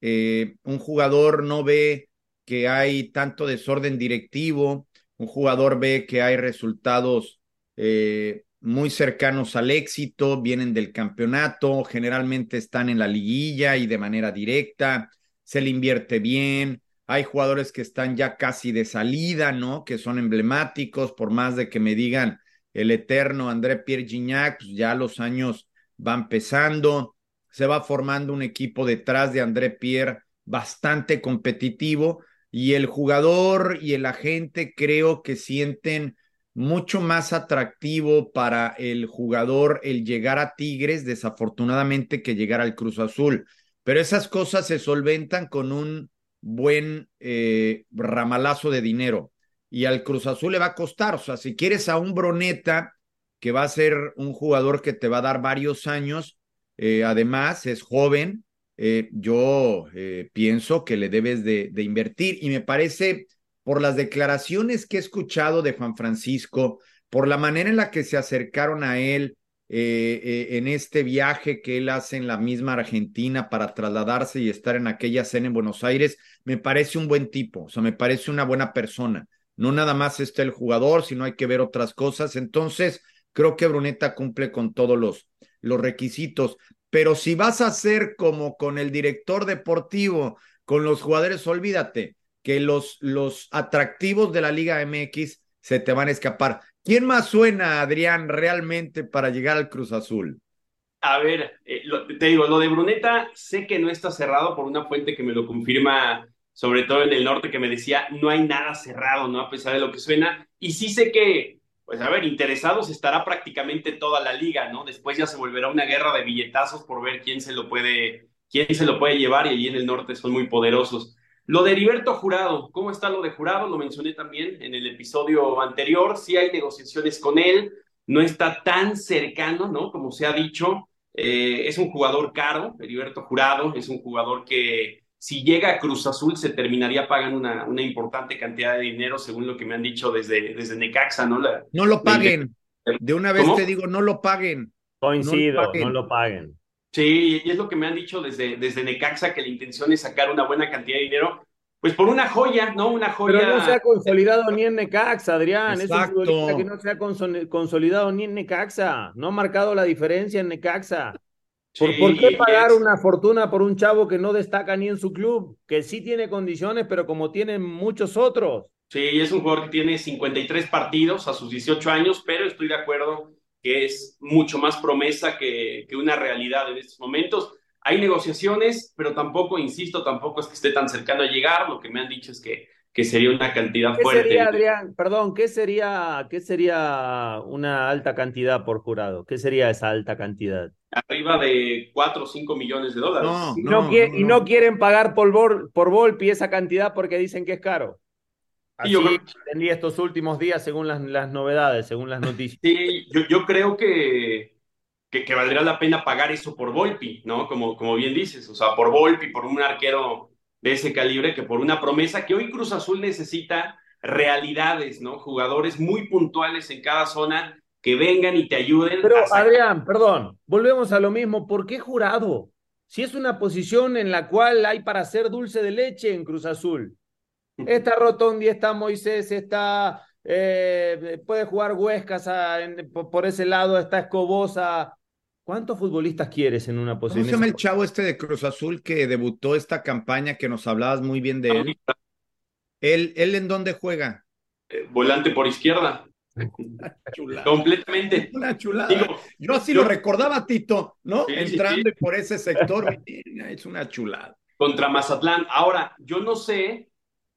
Eh, 0.02 0.56
un 0.64 0.80
jugador 0.80 1.44
no 1.44 1.64
ve 1.64 2.10
que 2.44 2.68
hay 2.68 3.12
tanto 3.12 3.46
desorden 3.46 4.00
directivo, 4.00 4.88
un 5.18 5.28
jugador 5.28 5.80
ve 5.80 6.08
que 6.10 6.24
hay 6.24 6.36
resultados 6.36 7.40
eh, 7.78 8.46
muy 8.62 8.90
cercanos 8.90 9.56
al 9.56 9.70
éxito, 9.70 10.42
vienen 10.42 10.74
del 10.74 10.92
campeonato, 10.92 11.84
generalmente 11.84 12.58
están 12.58 12.90
en 12.90 12.98
la 12.98 13.08
liguilla 13.08 13.78
y 13.78 13.86
de 13.86 14.00
manera 14.00 14.32
directa, 14.32 15.12
se 15.44 15.62
le 15.62 15.70
invierte 15.70 16.18
bien, 16.18 16.82
hay 17.08 17.24
jugadores 17.24 17.72
que 17.72 17.82
están 17.82 18.16
ya 18.16 18.38
casi 18.38 18.72
de 18.72 18.86
salida, 18.86 19.52
¿no? 19.52 19.84
Que 19.84 19.98
son 19.98 20.18
emblemáticos, 20.20 21.12
por 21.14 21.32
más 21.32 21.56
de 21.56 21.70
que 21.70 21.80
me 21.80 21.96
digan, 21.96 22.40
el 22.74 22.92
eterno 22.92 23.50
André 23.50 23.78
Pierre 23.78 24.08
Gignac, 24.08 24.60
pues 24.60 24.72
ya 24.72 24.96
los 24.96 25.20
años 25.20 25.70
van 25.98 26.30
pesando, 26.30 27.16
se 27.50 27.68
va 27.68 27.84
formando 27.84 28.34
un 28.34 28.42
equipo 28.42 28.86
detrás 28.86 29.34
de 29.34 29.42
André 29.42 29.72
Pierre 29.72 30.20
bastante 30.46 31.22
competitivo 31.22 32.24
y 32.50 32.74
el 32.74 32.86
jugador 32.86 33.80
y 33.82 33.94
el 33.94 34.06
agente 34.06 34.74
creo 34.76 35.22
que 35.22 35.36
sienten 35.36 36.18
mucho 36.54 37.00
más 37.00 37.32
atractivo 37.34 38.32
para 38.32 38.68
el 38.78 39.06
jugador 39.06 39.80
el 39.84 40.04
llegar 40.04 40.38
a 40.40 40.56
Tigres, 40.56 41.06
desafortunadamente, 41.06 42.22
que 42.22 42.36
llegar 42.36 42.60
al 42.62 42.76
Cruz 42.76 43.00
Azul. 43.00 43.48
Pero 43.84 44.00
esas 44.00 44.28
cosas 44.28 44.68
se 44.68 44.80
solventan 44.80 45.48
con 45.48 45.72
un 45.72 46.10
buen 46.42 47.10
eh, 47.20 47.86
ramalazo 47.92 48.70
de 48.70 48.82
dinero 48.82 49.32
y 49.70 49.86
al 49.86 50.04
Cruz 50.04 50.28
Azul 50.28 50.52
le 50.52 50.60
va 50.60 50.68
a 50.68 50.76
costar. 50.76 51.16
O 51.16 51.20
sea, 51.20 51.38
si 51.38 51.56
quieres 51.56 51.88
a 51.88 51.98
un 51.98 52.14
Broneta, 52.14 52.94
que 53.40 53.52
va 53.52 53.64
a 53.64 53.70
ser 53.70 54.14
un 54.18 54.34
jugador 54.34 54.82
que 54.82 54.94
te 54.94 55.08
va 55.08 55.20
a 55.20 55.22
dar 55.22 55.42
varios 55.42 55.88
años, 55.88 56.38
eh, 56.78 57.04
además 57.04 57.66
es 57.66 57.82
joven, 57.82 58.44
eh, 58.78 59.10
yo 59.14 59.86
pienso 60.34 60.84
que 60.86 60.98
le 60.98 61.10
debes 61.10 61.44
de, 61.44 61.70
de, 61.72 61.84
invertir 61.84 62.40
y 62.42 62.50
me 62.50 62.62
parece 62.62 63.28
por 63.64 63.82
las 63.82 63.96
declaraciones 63.96 64.88
que 64.88 64.98
he 64.98 65.00
escuchado 65.00 65.62
de 65.62 65.74
Juan 65.74 65.96
Francisco, 65.96 66.80
por 67.10 67.28
la 67.28 67.38
manera 67.38 67.70
en 67.70 67.76
la 67.76 67.92
que 67.92 68.04
se 68.04 68.18
acercaron 68.18 68.84
a 68.84 69.00
él 69.00 69.38
en 69.74 70.68
este 70.68 71.04
viaje 71.04 71.62
que 71.62 71.78
él 71.78 71.90
hace 71.90 72.18
en 72.18 72.28
la 72.28 72.38
misma 72.38 72.74
Argentina 72.74 73.50
para 73.50 73.74
trasladarse 73.74 74.40
y 74.42 74.50
estar 74.50 74.76
en 74.76 74.88
aquella 74.88 75.24
cena 75.26 75.48
en 75.48 75.54
Buenos 75.54 75.84
Aires, 75.84 76.18
me 76.44 76.58
parece 76.58 76.98
un 76.98 77.08
buen 77.08 77.32
tipo, 77.32 77.64
o 77.66 77.70
sea, 77.70 77.82
me 77.82 77.94
parece 77.94 78.32
una 78.32 78.44
buena 78.44 78.74
persona 78.74 79.28
no 79.62 79.72
nada 79.72 79.94
más 79.94 80.20
está 80.20 80.42
el 80.42 80.50
jugador, 80.50 81.06
sino 81.06 81.24
hay 81.24 81.36
que 81.36 81.46
ver 81.46 81.62
otras 81.62 81.94
cosas. 81.94 82.36
Entonces, 82.36 83.04
creo 83.32 83.56
que 83.56 83.68
Bruneta 83.68 84.16
cumple 84.16 84.52
con 84.52 84.74
todos 84.74 84.98
los, 84.98 85.28
los 85.62 85.80
requisitos. 85.80 86.58
Pero 86.90 87.14
si 87.14 87.36
vas 87.36 87.62
a 87.62 87.68
hacer 87.68 88.16
como 88.18 88.58
con 88.58 88.80
el 88.80 88.92
director 88.92 89.46
deportivo, 89.46 90.40
con 90.66 90.84
los 90.84 91.04
jugadores, 91.04 91.46
olvídate 91.46 92.16
que 92.42 92.60
los, 92.60 92.98
los 93.02 93.50
atractivos 93.52 94.34
de 94.34 94.42
la 94.42 94.52
Liga 94.52 94.82
MX 94.82 95.42
se 95.62 95.80
te 95.80 95.94
van 95.94 96.08
a 96.08 96.12
escapar. 96.12 96.62
¿Quién 96.84 97.06
más 97.06 97.28
suena, 97.30 97.82
Adrián, 97.82 98.28
realmente 98.28 99.04
para 99.04 99.30
llegar 99.30 99.58
al 99.58 99.70
Cruz 99.70 99.92
Azul? 99.92 100.42
A 101.02 101.18
ver, 101.20 101.60
eh, 101.66 101.84
te 102.20 102.28
digo, 102.28 102.48
lo 102.48 102.60
de 102.60 102.68
Bruneta 102.68 103.30
sé 103.34 103.66
que 103.66 103.80
no 103.80 103.90
está 103.90 104.12
cerrado 104.12 104.56
por 104.56 104.66
una 104.66 104.86
fuente 104.86 105.16
que 105.16 105.24
me 105.24 105.34
lo 105.34 105.48
confirma 105.48 106.28
sobre 106.54 106.84
todo 106.84 107.04
en 107.04 107.14
el 107.14 107.24
norte, 107.24 107.50
que 107.50 107.60
me 107.60 107.70
decía, 107.70 108.08
no 108.12 108.30
hay 108.30 108.44
nada 108.44 108.76
cerrado, 108.76 109.28
¿no? 109.28 109.40
A 109.42 109.50
pesar 109.50 109.74
de 109.74 109.80
lo 109.80 109.92
que 109.92 110.00
suena. 110.00 110.48
Y 110.60 110.74
sí 110.74 110.90
sé 110.90 111.12
que, 111.12 111.60
pues 111.86 112.02
a 112.02 112.10
ver, 112.10 112.24
interesados 112.24 112.90
estará 112.90 113.24
prácticamente 113.26 113.94
toda 113.94 114.20
la 114.20 114.34
liga, 114.34 114.72
¿no? 114.72 114.84
Después 114.84 115.18
ya 115.18 115.26
se 115.28 115.38
volverá 115.38 115.70
una 115.70 115.86
guerra 115.86 116.14
de 116.14 116.24
billetazos 116.24 116.84
por 116.84 117.02
ver 117.04 117.22
quién 117.22 117.42
se 117.42 117.54
lo 117.54 117.68
puede, 117.70 118.28
quién 118.50 118.74
se 118.76 118.86
lo 118.86 119.00
puede 119.00 119.18
llevar 119.18 119.48
y 119.48 119.50
allí 119.50 119.68
en 119.70 119.76
el 119.76 119.86
norte 119.86 120.16
son 120.16 120.32
muy 120.32 120.48
poderosos. 120.48 121.16
Lo 121.52 121.64
de 121.64 121.74
Heriberto 121.74 122.14
Jurado, 122.14 122.72
¿cómo 122.72 122.92
está 122.92 123.10
lo 123.10 123.22
de 123.22 123.32
Jurado? 123.32 123.68
Lo 123.68 123.78
mencioné 123.78 124.14
también 124.14 124.62
en 124.62 124.74
el 124.74 124.88
episodio 124.88 125.62
anterior, 125.62 126.16
sí 126.16 126.38
hay 126.38 126.50
negociaciones 126.50 127.20
con 127.20 127.38
él, 127.38 127.74
no 128.08 128.22
está 128.22 128.64
tan 128.64 128.96
cercano, 128.96 129.68
¿no? 129.68 129.92
Como 129.92 130.14
se 130.14 130.26
ha 130.26 130.32
dicho, 130.32 130.88
eh, 131.14 131.68
es 131.68 131.78
un 131.78 131.92
jugador 131.92 132.32
caro, 132.32 132.78
Heriberto 132.80 133.24
Jurado, 133.24 133.74
es 133.76 133.90
un 133.90 134.02
jugador 134.02 134.46
que 134.46 135.04
si 135.18 135.44
llega 135.44 135.72
a 135.72 135.80
Cruz 135.80 136.08
Azul 136.08 136.38
se 136.38 136.52
terminaría 136.52 137.06
pagando 137.06 137.38
una, 137.38 137.66
una 137.66 137.82
importante 137.82 138.40
cantidad 138.40 138.78
de 138.78 138.84
dinero, 138.84 139.20
según 139.20 139.46
lo 139.46 139.58
que 139.58 139.66
me 139.66 139.76
han 139.76 139.84
dicho 139.84 140.10
desde, 140.10 140.54
desde 140.54 140.78
Necaxa, 140.78 141.26
¿no? 141.26 141.38
La, 141.38 141.66
no 141.74 141.86
lo 141.86 142.02
paguen. 142.02 142.56
De 142.98 143.14
una 143.14 143.34
vez 143.34 143.44
¿Cómo? 143.44 143.56
te 143.58 143.66
digo, 143.66 143.88
no 143.88 144.00
lo 144.00 144.22
paguen. 144.22 144.72
Coincido, 145.00 145.56
no 145.56 145.62
lo 145.64 145.68
paguen. 145.68 145.84
No 145.84 145.90
lo 145.90 146.08
paguen. 146.08 146.61
Sí, 146.92 147.42
y 147.46 147.50
es 147.50 147.58
lo 147.58 147.70
que 147.70 147.76
me 147.76 147.88
han 147.88 147.96
dicho 147.96 148.22
desde, 148.22 148.58
desde 148.58 148.84
Necaxa, 148.84 149.34
que 149.34 149.42
la 149.42 149.48
intención 149.48 149.92
es 149.94 150.02
sacar 150.02 150.30
una 150.30 150.46
buena 150.46 150.70
cantidad 150.70 150.98
de 150.98 151.04
dinero, 151.04 151.46
pues 151.80 151.94
por 151.94 152.10
una 152.10 152.28
joya, 152.28 152.74
¿no? 152.76 152.90
Una 152.90 153.12
joya. 153.12 153.40
Pero 153.40 153.58
no 153.58 153.66
se 153.66 153.74
ha 153.74 153.80
consolidado 153.80 154.52
ni 154.52 154.64
en 154.66 154.76
Necaxa, 154.76 155.36
Adrián. 155.36 155.80
Exacto. 155.80 156.24
Es 156.24 156.30
un 156.30 156.58
que 156.58 156.64
no 156.64 156.80
se 156.80 156.90
ha 156.92 156.98
consolidado 156.98 158.12
ni 158.12 158.26
en 158.26 158.36
Necaxa. 158.36 159.14
No 159.16 159.28
ha 159.28 159.32
marcado 159.32 159.74
la 159.74 159.84
diferencia 159.84 160.42
en 160.42 160.50
Necaxa. 160.50 161.14
¿Por, 161.80 162.18
qué 162.18 162.36
pagar 162.38 162.74
una 162.74 162.98
fortuna 162.98 163.50
por 163.50 163.62
un 163.62 163.78
chavo 163.78 164.08
que 164.08 164.18
no 164.18 164.34
destaca 164.34 164.76
ni 164.76 164.90
en 164.90 164.98
su 164.98 165.14
club? 165.14 165.58
Que 165.66 165.82
sí 165.82 166.02
tiene 166.02 166.30
condiciones, 166.30 166.86
pero 166.88 167.08
como 167.08 167.32
tienen 167.32 167.64
muchos 167.64 168.18
otros. 168.18 168.66
Sí, 168.90 169.22
es 169.22 169.32
un 169.32 169.40
jugador 169.40 169.64
que 169.64 169.70
tiene 169.70 169.98
53 169.98 170.68
partidos 170.68 171.28
a 171.30 171.34
sus 171.34 171.50
18 171.50 171.90
años, 171.90 172.24
pero 172.26 172.46
estoy 172.46 172.68
de 172.68 172.76
acuerdo 172.76 173.32
que 173.62 173.86
es 173.86 174.18
mucho 174.20 174.58
más 174.58 174.78
promesa 174.78 175.38
que, 175.38 175.86
que 175.88 175.96
una 175.96 176.16
realidad 176.16 176.72
en 176.72 176.78
estos 176.78 177.00
momentos. 177.00 177.54
Hay 177.82 178.00
negociaciones, 178.00 178.94
pero 178.96 179.14
tampoco, 179.14 179.58
insisto, 179.58 180.04
tampoco 180.04 180.42
es 180.42 180.48
que 180.48 180.54
esté 180.54 180.72
tan 180.72 180.90
cercano 180.90 181.24
a 181.24 181.28
llegar. 181.28 181.70
Lo 181.70 181.80
que 181.80 181.90
me 181.90 182.00
han 182.00 182.10
dicho 182.10 182.32
es 182.32 182.42
que, 182.42 182.68
que 182.94 183.04
sería 183.04 183.32
una 183.32 183.54
cantidad 183.54 183.96
¿Qué 183.96 184.04
fuerte. 184.04 184.24
Sería, 184.24 184.48
Adrián, 184.48 184.94
perdón, 184.96 185.34
¿qué 185.34 185.48
sería, 185.48 186.28
¿qué 186.30 186.42
sería 186.42 187.40
una 187.46 187.90
alta 187.90 188.16
cantidad 188.16 188.66
por 188.66 188.80
jurado? 188.80 189.26
¿Qué 189.26 189.38
sería 189.38 189.70
esa 189.70 189.90
alta 189.90 190.18
cantidad? 190.18 190.72
Arriba 190.92 191.38
de 191.38 191.90
4 191.94 192.24
o 192.24 192.28
5 192.28 192.56
millones 192.56 192.96
de 192.96 193.02
dólares. 193.02 193.30
No, 193.32 193.56
y, 193.58 193.64
no, 193.64 193.90
y 193.92 194.24
no 194.24 194.44
quieren 194.44 194.78
pagar 194.78 195.14
por, 195.14 195.72
por 195.72 195.90
Volpi 195.90 196.30
esa 196.30 196.50
cantidad 196.50 196.94
porque 196.94 197.18
dicen 197.18 197.46
que 197.46 197.54
es 197.54 197.62
caro. 197.62 198.00
Así 198.82 198.92
yo 198.92 199.02
entendí 199.08 199.70
estos 199.70 200.00
últimos 200.00 200.40
días 200.40 200.64
según 200.64 200.88
las, 200.88 201.02
las, 201.02 201.32
novedades, 201.32 201.88
según 201.88 202.10
las 202.10 202.20
noticias. 202.20 202.60
Sí, 202.64 203.08
yo, 203.12 203.22
yo 203.30 203.46
creo 203.46 203.78
que, 203.78 204.58
que, 205.10 205.24
que, 205.24 205.36
valdría 205.36 205.62
la 205.62 205.78
pena 205.78 206.04
pagar 206.04 206.32
eso 206.32 206.56
por 206.56 206.72
Volpi, 206.72 207.22
¿no? 207.26 207.48
Como, 207.48 207.78
como 207.78 207.96
bien 207.96 208.14
dices, 208.14 208.50
o 208.50 208.56
sea, 208.56 208.76
por 208.76 208.90
Volpi, 208.92 209.28
por 209.28 209.46
un 209.46 209.62
arquero 209.62 210.32
de 210.62 210.72
ese 210.72 210.94
calibre, 210.94 211.36
que 211.36 211.44
por 211.44 211.60
una 211.60 211.80
promesa 211.80 212.26
que 212.26 212.34
hoy 212.34 212.50
Cruz 212.50 212.72
Azul 212.72 213.02
necesita 213.02 213.80
realidades, 214.02 215.02
¿no? 215.02 215.20
Jugadores 215.20 215.80
muy 215.80 216.08
puntuales 216.08 216.70
en 216.72 216.82
cada 216.82 217.06
zona 217.06 217.62
que 217.82 217.96
vengan 217.96 218.36
y 218.36 218.48
te 218.48 218.56
ayuden. 218.56 219.00
Pero 219.02 219.16
Adrián, 219.32 219.86
perdón, 219.86 220.38
volvemos 220.46 220.92
a 220.92 221.00
lo 221.00 221.12
mismo. 221.12 221.48
¿Por 221.48 221.66
qué 221.66 221.80
jurado? 221.80 222.50
Si 222.88 223.04
es 223.04 223.16
una 223.16 223.40
posición 223.40 223.96
en 223.96 224.12
la 224.12 224.28
cual 224.28 224.66
hay 224.66 224.82
para 224.82 225.02
hacer 225.02 225.30
dulce 225.30 225.64
de 225.64 225.72
leche 225.72 226.14
en 226.14 226.24
Cruz 226.26 226.46
Azul. 226.46 226.98
Está 227.58 227.96
Rotondi, 227.96 228.48
está 228.48 228.74
Moisés, 228.74 229.32
está. 229.32 230.06
Eh, 230.24 231.22
puede 231.26 231.46
jugar 231.46 231.74
Huescas 231.74 232.30
por 232.94 233.26
ese 233.26 233.46
lado, 233.46 233.78
está 233.78 234.00
Escobosa. 234.00 234.98
¿Cuántos 235.44 235.80
futbolistas 235.80 236.30
quieres 236.30 236.68
en 236.68 236.78
una 236.78 237.00
posición? 237.00 237.24
¿Cómo 237.24 237.30
se 237.30 237.36
llama 237.36 237.46
el 237.48 237.56
chavo 237.56 237.84
este 237.84 238.04
de 238.04 238.16
Cruz 238.16 238.44
Azul 238.44 238.84
que 238.84 239.08
debutó 239.08 239.56
esta 239.56 239.82
campaña 239.82 240.36
que 240.36 240.48
nos 240.48 240.68
hablabas 240.68 241.02
muy 241.02 241.20
bien 241.20 241.42
de 241.42 241.50
él? 241.50 241.80
¿Él, 242.80 243.14
él 243.16 243.36
en 243.36 243.48
dónde 243.48 243.74
juega? 243.74 244.26
Eh, 244.70 244.88
volante 244.92 245.32
por 245.32 245.48
izquierda. 245.48 246.06
Completamente. 247.44 248.30
Una 248.34 248.58
chulada. 248.58 249.08
yo 249.38 249.54
así 249.54 249.74
lo 249.74 249.84
recordaba, 249.84 250.46
Tito, 250.46 250.98
¿no? 251.04 251.26
Entrando 251.28 251.90
por 252.00 252.16
ese 252.16 252.38
sector. 252.38 253.02
es 253.06 253.66
una 253.66 253.90
chulada. 253.90 254.38
Contra 254.56 254.90
Mazatlán. 254.90 255.46
Ahora, 255.50 255.96
yo 256.00 256.20
no 256.20 256.36
sé 256.36 256.91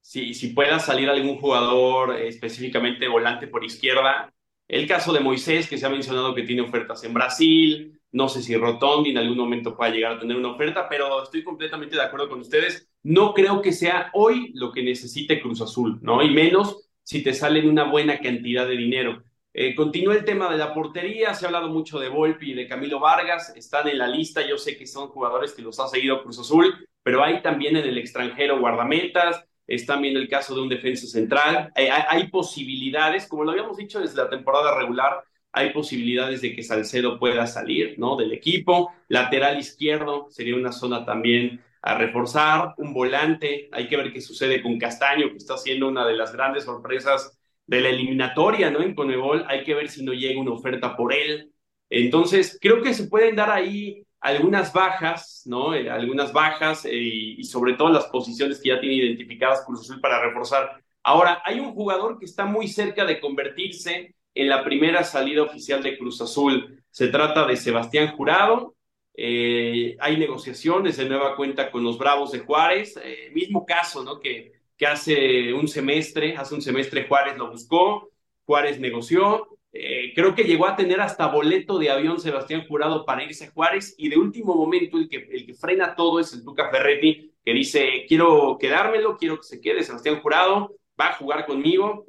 si, 0.04 0.34
si 0.34 0.49
pueda 0.49 0.78
salir 0.78 1.08
algún 1.08 1.38
jugador 1.38 2.20
específicamente 2.20 3.08
volante 3.08 3.46
por 3.46 3.64
izquierda. 3.64 4.30
El 4.68 4.87
caso 4.87 5.14
de 5.14 5.20
Moisés, 5.20 5.66
que 5.66 5.78
se 5.78 5.87
ha 5.87 5.88
mencionado 5.88 6.34
que 6.34 6.42
tiene 6.42 6.61
ofertas 6.61 7.02
en 7.04 7.14
Brasil, 7.14 7.99
no 8.12 8.28
sé 8.28 8.42
si 8.42 8.54
Rotondi 8.54 9.11
en 9.11 9.18
algún 9.18 9.38
momento 9.38 9.75
pueda 9.75 9.90
llegar 9.90 10.12
a 10.12 10.18
tener 10.20 10.37
una 10.37 10.52
oferta, 10.52 10.88
pero 10.90 11.23
estoy 11.23 11.42
completamente 11.42 11.96
de 11.96 12.02
acuerdo 12.02 12.28
con 12.28 12.40
ustedes. 12.40 12.87
No 13.02 13.32
creo 13.32 13.62
que 13.62 13.73
sea 13.73 14.11
hoy 14.12 14.52
lo 14.54 14.73
que 14.73 14.82
necesite 14.82 15.40
Cruz 15.40 15.62
Azul, 15.62 15.99
¿no? 16.02 16.23
Y 16.23 16.28
menos 16.30 16.87
si 17.02 17.23
te 17.23 17.32
salen 17.32 17.66
una 17.66 17.84
buena 17.84 18.20
cantidad 18.20 18.68
de 18.68 18.76
dinero. 18.76 19.25
Eh, 19.54 19.75
continúa 19.75 20.14
el 20.14 20.25
tema 20.26 20.50
de 20.50 20.58
la 20.58 20.75
portería, 20.75 21.32
se 21.32 21.46
ha 21.46 21.49
hablado 21.49 21.68
mucho 21.68 21.99
de 21.99 22.11
Volpi 22.11 22.50
y 22.50 22.54
de 22.54 22.68
Camilo 22.68 23.00
Vargas, 23.00 23.54
están 23.56 23.88
en 23.88 23.99
la 23.99 24.08
lista, 24.08 24.46
yo 24.46 24.58
sé 24.58 24.76
que 24.76 24.87
son 24.87 25.08
jugadores 25.08 25.52
que 25.54 25.62
los 25.62 25.80
ha 25.80 25.88
seguido 25.88 26.23
Cruz 26.23 26.38
Azul, 26.40 26.88
pero 27.02 27.25
hay 27.25 27.40
también 27.40 27.76
en 27.76 27.87
el 27.87 27.96
extranjero 27.96 28.58
guardametas, 28.61 29.44
es 29.66 29.87
también 29.87 30.16
el 30.16 30.28
caso 30.28 30.54
de 30.54 30.62
un 30.62 30.68
defensa 30.68 31.06
central. 31.06 31.73
Eh, 31.75 31.88
hay, 31.90 32.28
posibilidades, 32.28 33.26
como 33.26 33.44
lo 33.44 33.52
habíamos 33.52 33.76
dicho 33.76 34.00
desde 34.00 34.16
la 34.16 34.28
temporada 34.28 34.76
regular, 34.76 35.23
hay 35.52 35.73
posibilidades 35.73 36.40
de 36.42 36.54
que 36.54 36.62
Salcedo 36.62 37.18
pueda 37.18 37.47
salir 37.47 37.94
¿no? 37.99 38.16
del 38.16 38.33
equipo. 38.33 38.92
Lateral 39.09 39.59
izquierdo 39.59 40.26
sería 40.30 40.56
una 40.56 40.73
zona 40.73 41.04
también 41.04 41.62
a 41.80 41.97
reforzar. 41.97 42.75
Un 42.78 42.92
volante, 42.92 43.68
hay 43.73 43.88
que 43.88 43.97
ver 43.97 44.12
qué 44.12 44.21
sucede 44.21 44.62
con 44.62 44.78
Castaño, 44.78 45.30
que 45.30 45.37
está 45.37 45.56
siendo 45.56 45.88
una 45.88 46.06
de 46.06 46.16
las 46.16 46.33
grandes 46.33 46.64
sorpresas 46.64 47.38
de 47.66 47.80
la 47.80 47.88
eliminatoria 47.88 48.71
¿no? 48.71 48.83
en 48.83 48.94
Conebol. 48.94 49.44
Hay 49.49 49.62
que 49.62 49.75
ver 49.75 49.88
si 49.88 50.04
no 50.04 50.12
llega 50.12 50.40
una 50.40 50.52
oferta 50.52 50.97
por 50.97 51.14
él. 51.14 51.52
Entonces, 51.88 52.59
creo 52.61 52.83
que 52.83 52.92
se 52.92 53.06
pueden 53.06 53.37
dar 53.37 53.50
ahí 53.50 54.03
algunas 54.24 54.72
bajas, 54.72 55.42
¿no? 55.44 55.74
Eh, 55.74 55.90
algunas 55.90 56.32
bajas 56.32 56.86
eh, 56.86 56.90
y 56.94 57.44
sobre 57.44 57.74
todo 57.74 57.90
las 57.90 58.06
posiciones 58.06 58.58
que 58.58 58.70
ya 58.70 58.80
tiene 58.80 58.96
identificadas 58.96 59.64
Cruz 59.66 59.82
Azul 59.82 60.00
para 60.00 60.18
reforzar. 60.24 60.82
Ahora, 61.02 61.42
hay 61.44 61.60
un 61.60 61.74
jugador 61.74 62.18
que 62.18 62.24
está 62.24 62.46
muy 62.46 62.66
cerca 62.66 63.04
de 63.04 63.20
convertirse 63.20 64.14
en 64.34 64.48
la 64.48 64.64
primera 64.64 65.04
salida 65.04 65.42
oficial 65.42 65.82
de 65.82 65.98
Cruz 65.98 66.22
Azul. 66.22 66.82
Se 66.90 67.08
trata 67.08 67.46
de 67.46 67.56
Sebastián 67.56 68.16
Jurado. 68.16 68.74
Eh, 69.14 69.94
hay 70.00 70.16
negociaciones 70.16 70.96
de 70.96 71.06
nueva 71.06 71.36
cuenta 71.36 71.70
con 71.70 71.84
los 71.84 71.98
Bravos 71.98 72.32
de 72.32 72.38
Juárez. 72.38 72.98
mismo 73.34 73.66
caso, 73.66 74.02
¿no? 74.02 74.20
Que, 74.20 74.52
que 74.78 74.86
hace 74.86 75.52
un 75.52 75.68
semestre, 75.68 76.34
hace 76.34 76.54
un 76.54 76.62
semestre 76.62 77.06
Juárez 77.06 77.36
lo 77.36 77.50
buscó, 77.50 78.10
Juárez 78.46 78.80
negoció, 78.80 79.53
eh, 79.76 80.12
creo 80.14 80.36
que 80.36 80.44
llegó 80.44 80.68
a 80.68 80.76
tener 80.76 81.00
hasta 81.00 81.26
boleto 81.26 81.80
de 81.80 81.90
avión 81.90 82.20
Sebastián 82.20 82.64
Jurado 82.68 83.04
para 83.04 83.24
irse 83.24 83.46
a 83.46 83.50
Juárez 83.50 83.96
y 83.98 84.08
de 84.08 84.16
último 84.16 84.54
momento 84.54 84.96
el 84.96 85.08
que, 85.08 85.16
el 85.16 85.44
que 85.44 85.54
frena 85.54 85.96
todo 85.96 86.20
es 86.20 86.32
el 86.32 86.44
Tuca 86.44 86.70
Ferretti 86.70 87.32
que 87.44 87.52
dice 87.52 88.04
quiero 88.06 88.56
quedármelo, 88.60 89.16
quiero 89.16 89.38
que 89.38 89.42
se 89.42 89.60
quede 89.60 89.82
Sebastián 89.82 90.20
Jurado, 90.20 90.76
va 90.98 91.08
a 91.08 91.14
jugar 91.14 91.44
conmigo 91.44 92.06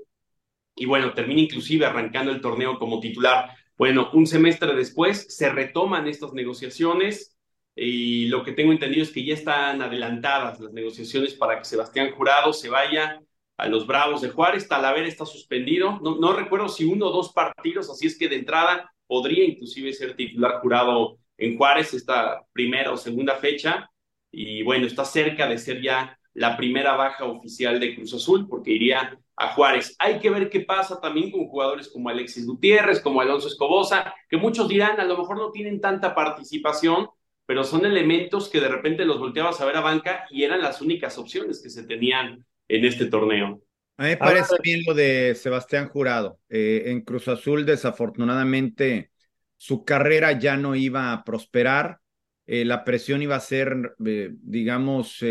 y 0.76 0.86
bueno, 0.86 1.12
termina 1.16 1.42
inclusive 1.42 1.88
arrancando 1.88 2.32
el 2.32 2.40
torneo 2.40 2.78
como 2.78 3.00
titular. 3.00 3.50
Bueno, 3.80 4.12
un 4.14 4.28
semestre 4.28 4.76
después 4.76 5.26
se 5.36 5.50
retoman 5.50 6.08
estas 6.08 6.34
negociaciones 6.34 7.36
y 7.76 8.28
lo 8.28 8.44
que 8.44 8.52
tengo 8.52 8.74
entendido 8.74 9.02
es 9.02 9.12
que 9.12 9.26
ya 9.26 9.34
están 9.34 9.82
adelantadas 9.82 10.60
las 10.60 10.72
negociaciones 10.72 11.34
para 11.34 11.58
que 11.58 11.66
Sebastián 11.66 12.12
Jurado 12.12 12.54
se 12.54 12.70
vaya 12.70 13.24
a 13.58 13.68
los 13.68 13.88
Bravos 13.88 14.22
de 14.22 14.30
Juárez. 14.30 14.68
Talavera 14.68 15.08
está 15.08 15.26
suspendido. 15.26 16.00
No, 16.02 16.18
no 16.18 16.34
recuerdo 16.34 16.70
si 16.70 16.86
uno 16.86 17.08
o 17.08 17.12
dos 17.12 17.34
partidos, 17.34 17.90
así 17.90 18.08
es 18.08 18.18
que 18.18 18.28
de 18.28 18.38
entrada 18.38 18.92
podría 19.08 19.46
inclusive 19.46 19.94
ser 19.94 20.16
titular 20.16 20.60
jurado 20.62 21.18
en 21.38 21.58
Juárez 21.58 21.94
esta 21.94 22.44
primera 22.54 22.92
o 22.92 22.98
segunda 22.98 23.36
fecha. 23.36 23.90
Y 24.32 24.64
bueno, 24.64 24.86
está 24.86 25.06
cerca 25.06 25.48
de 25.48 25.58
ser 25.58 25.82
ya 25.82 26.18
la 26.34 26.58
primera 26.58 26.96
baja 26.96 27.26
oficial 27.26 27.80
de 27.80 27.96
Cruz 27.96 28.14
Azul 28.14 28.48
porque 28.48 28.72
iría 28.72 29.18
a 29.38 29.54
Juárez. 29.54 29.96
Hay 30.00 30.20
que 30.20 30.30
ver 30.30 30.50
qué 30.50 30.62
pasa 30.62 31.00
también 31.00 31.32
con 31.32 31.48
jugadores 31.48 31.90
como 31.90 32.10
Alexis 32.10 32.46
Gutiérrez, 32.46 33.02
como 33.02 33.22
Alonso 33.22 33.48
Escobosa, 33.48 34.14
que 34.30 34.38
muchos 34.38 34.68
dirán 34.68 35.00
a 35.00 35.06
lo 35.06 35.18
mejor 35.18 35.38
no 35.38 35.52
tienen 35.52 35.82
tanta 35.82 36.14
participación, 36.14 37.10
pero 37.46 37.64
son 37.64 37.86
elementos 37.86 38.50
que 38.50 38.60
de 38.60 38.68
repente 38.68 39.06
los 39.06 39.20
volteabas 39.20 39.60
a 39.62 39.66
ver 39.66 39.78
a 39.78 39.82
banca 39.82 40.26
y 40.30 40.44
eran 40.44 40.62
las 40.62 40.82
únicas 40.82 41.18
opciones 41.18 41.62
que 41.62 41.70
se 41.70 41.84
tenían 41.84 42.46
en 42.68 42.86
este 42.86 43.06
torneo. 43.06 43.62
A 43.98 44.04
mí 44.04 44.10
me 44.10 44.18
parece 44.18 44.56
bien 44.62 44.82
lo 44.86 44.94
de 44.94 45.36
Sebastián 45.36 45.88
Jurado. 45.88 46.40
Eh, 46.50 46.84
en 46.88 47.02
Cruz 47.02 47.28
Azul, 47.28 47.66
desafortunadamente, 47.66 49.12
su 49.56 49.86
carrera 49.86 50.34
ya 50.34 50.58
no 50.58 50.76
iba 50.76 51.14
a 51.14 51.24
prosperar. 51.24 52.00
Eh, 52.46 52.66
la 52.66 52.84
presión 52.84 53.22
iba 53.22 53.38
a 53.38 53.40
ser, 53.40 53.96
eh, 54.06 54.32
digamos, 54.42 55.24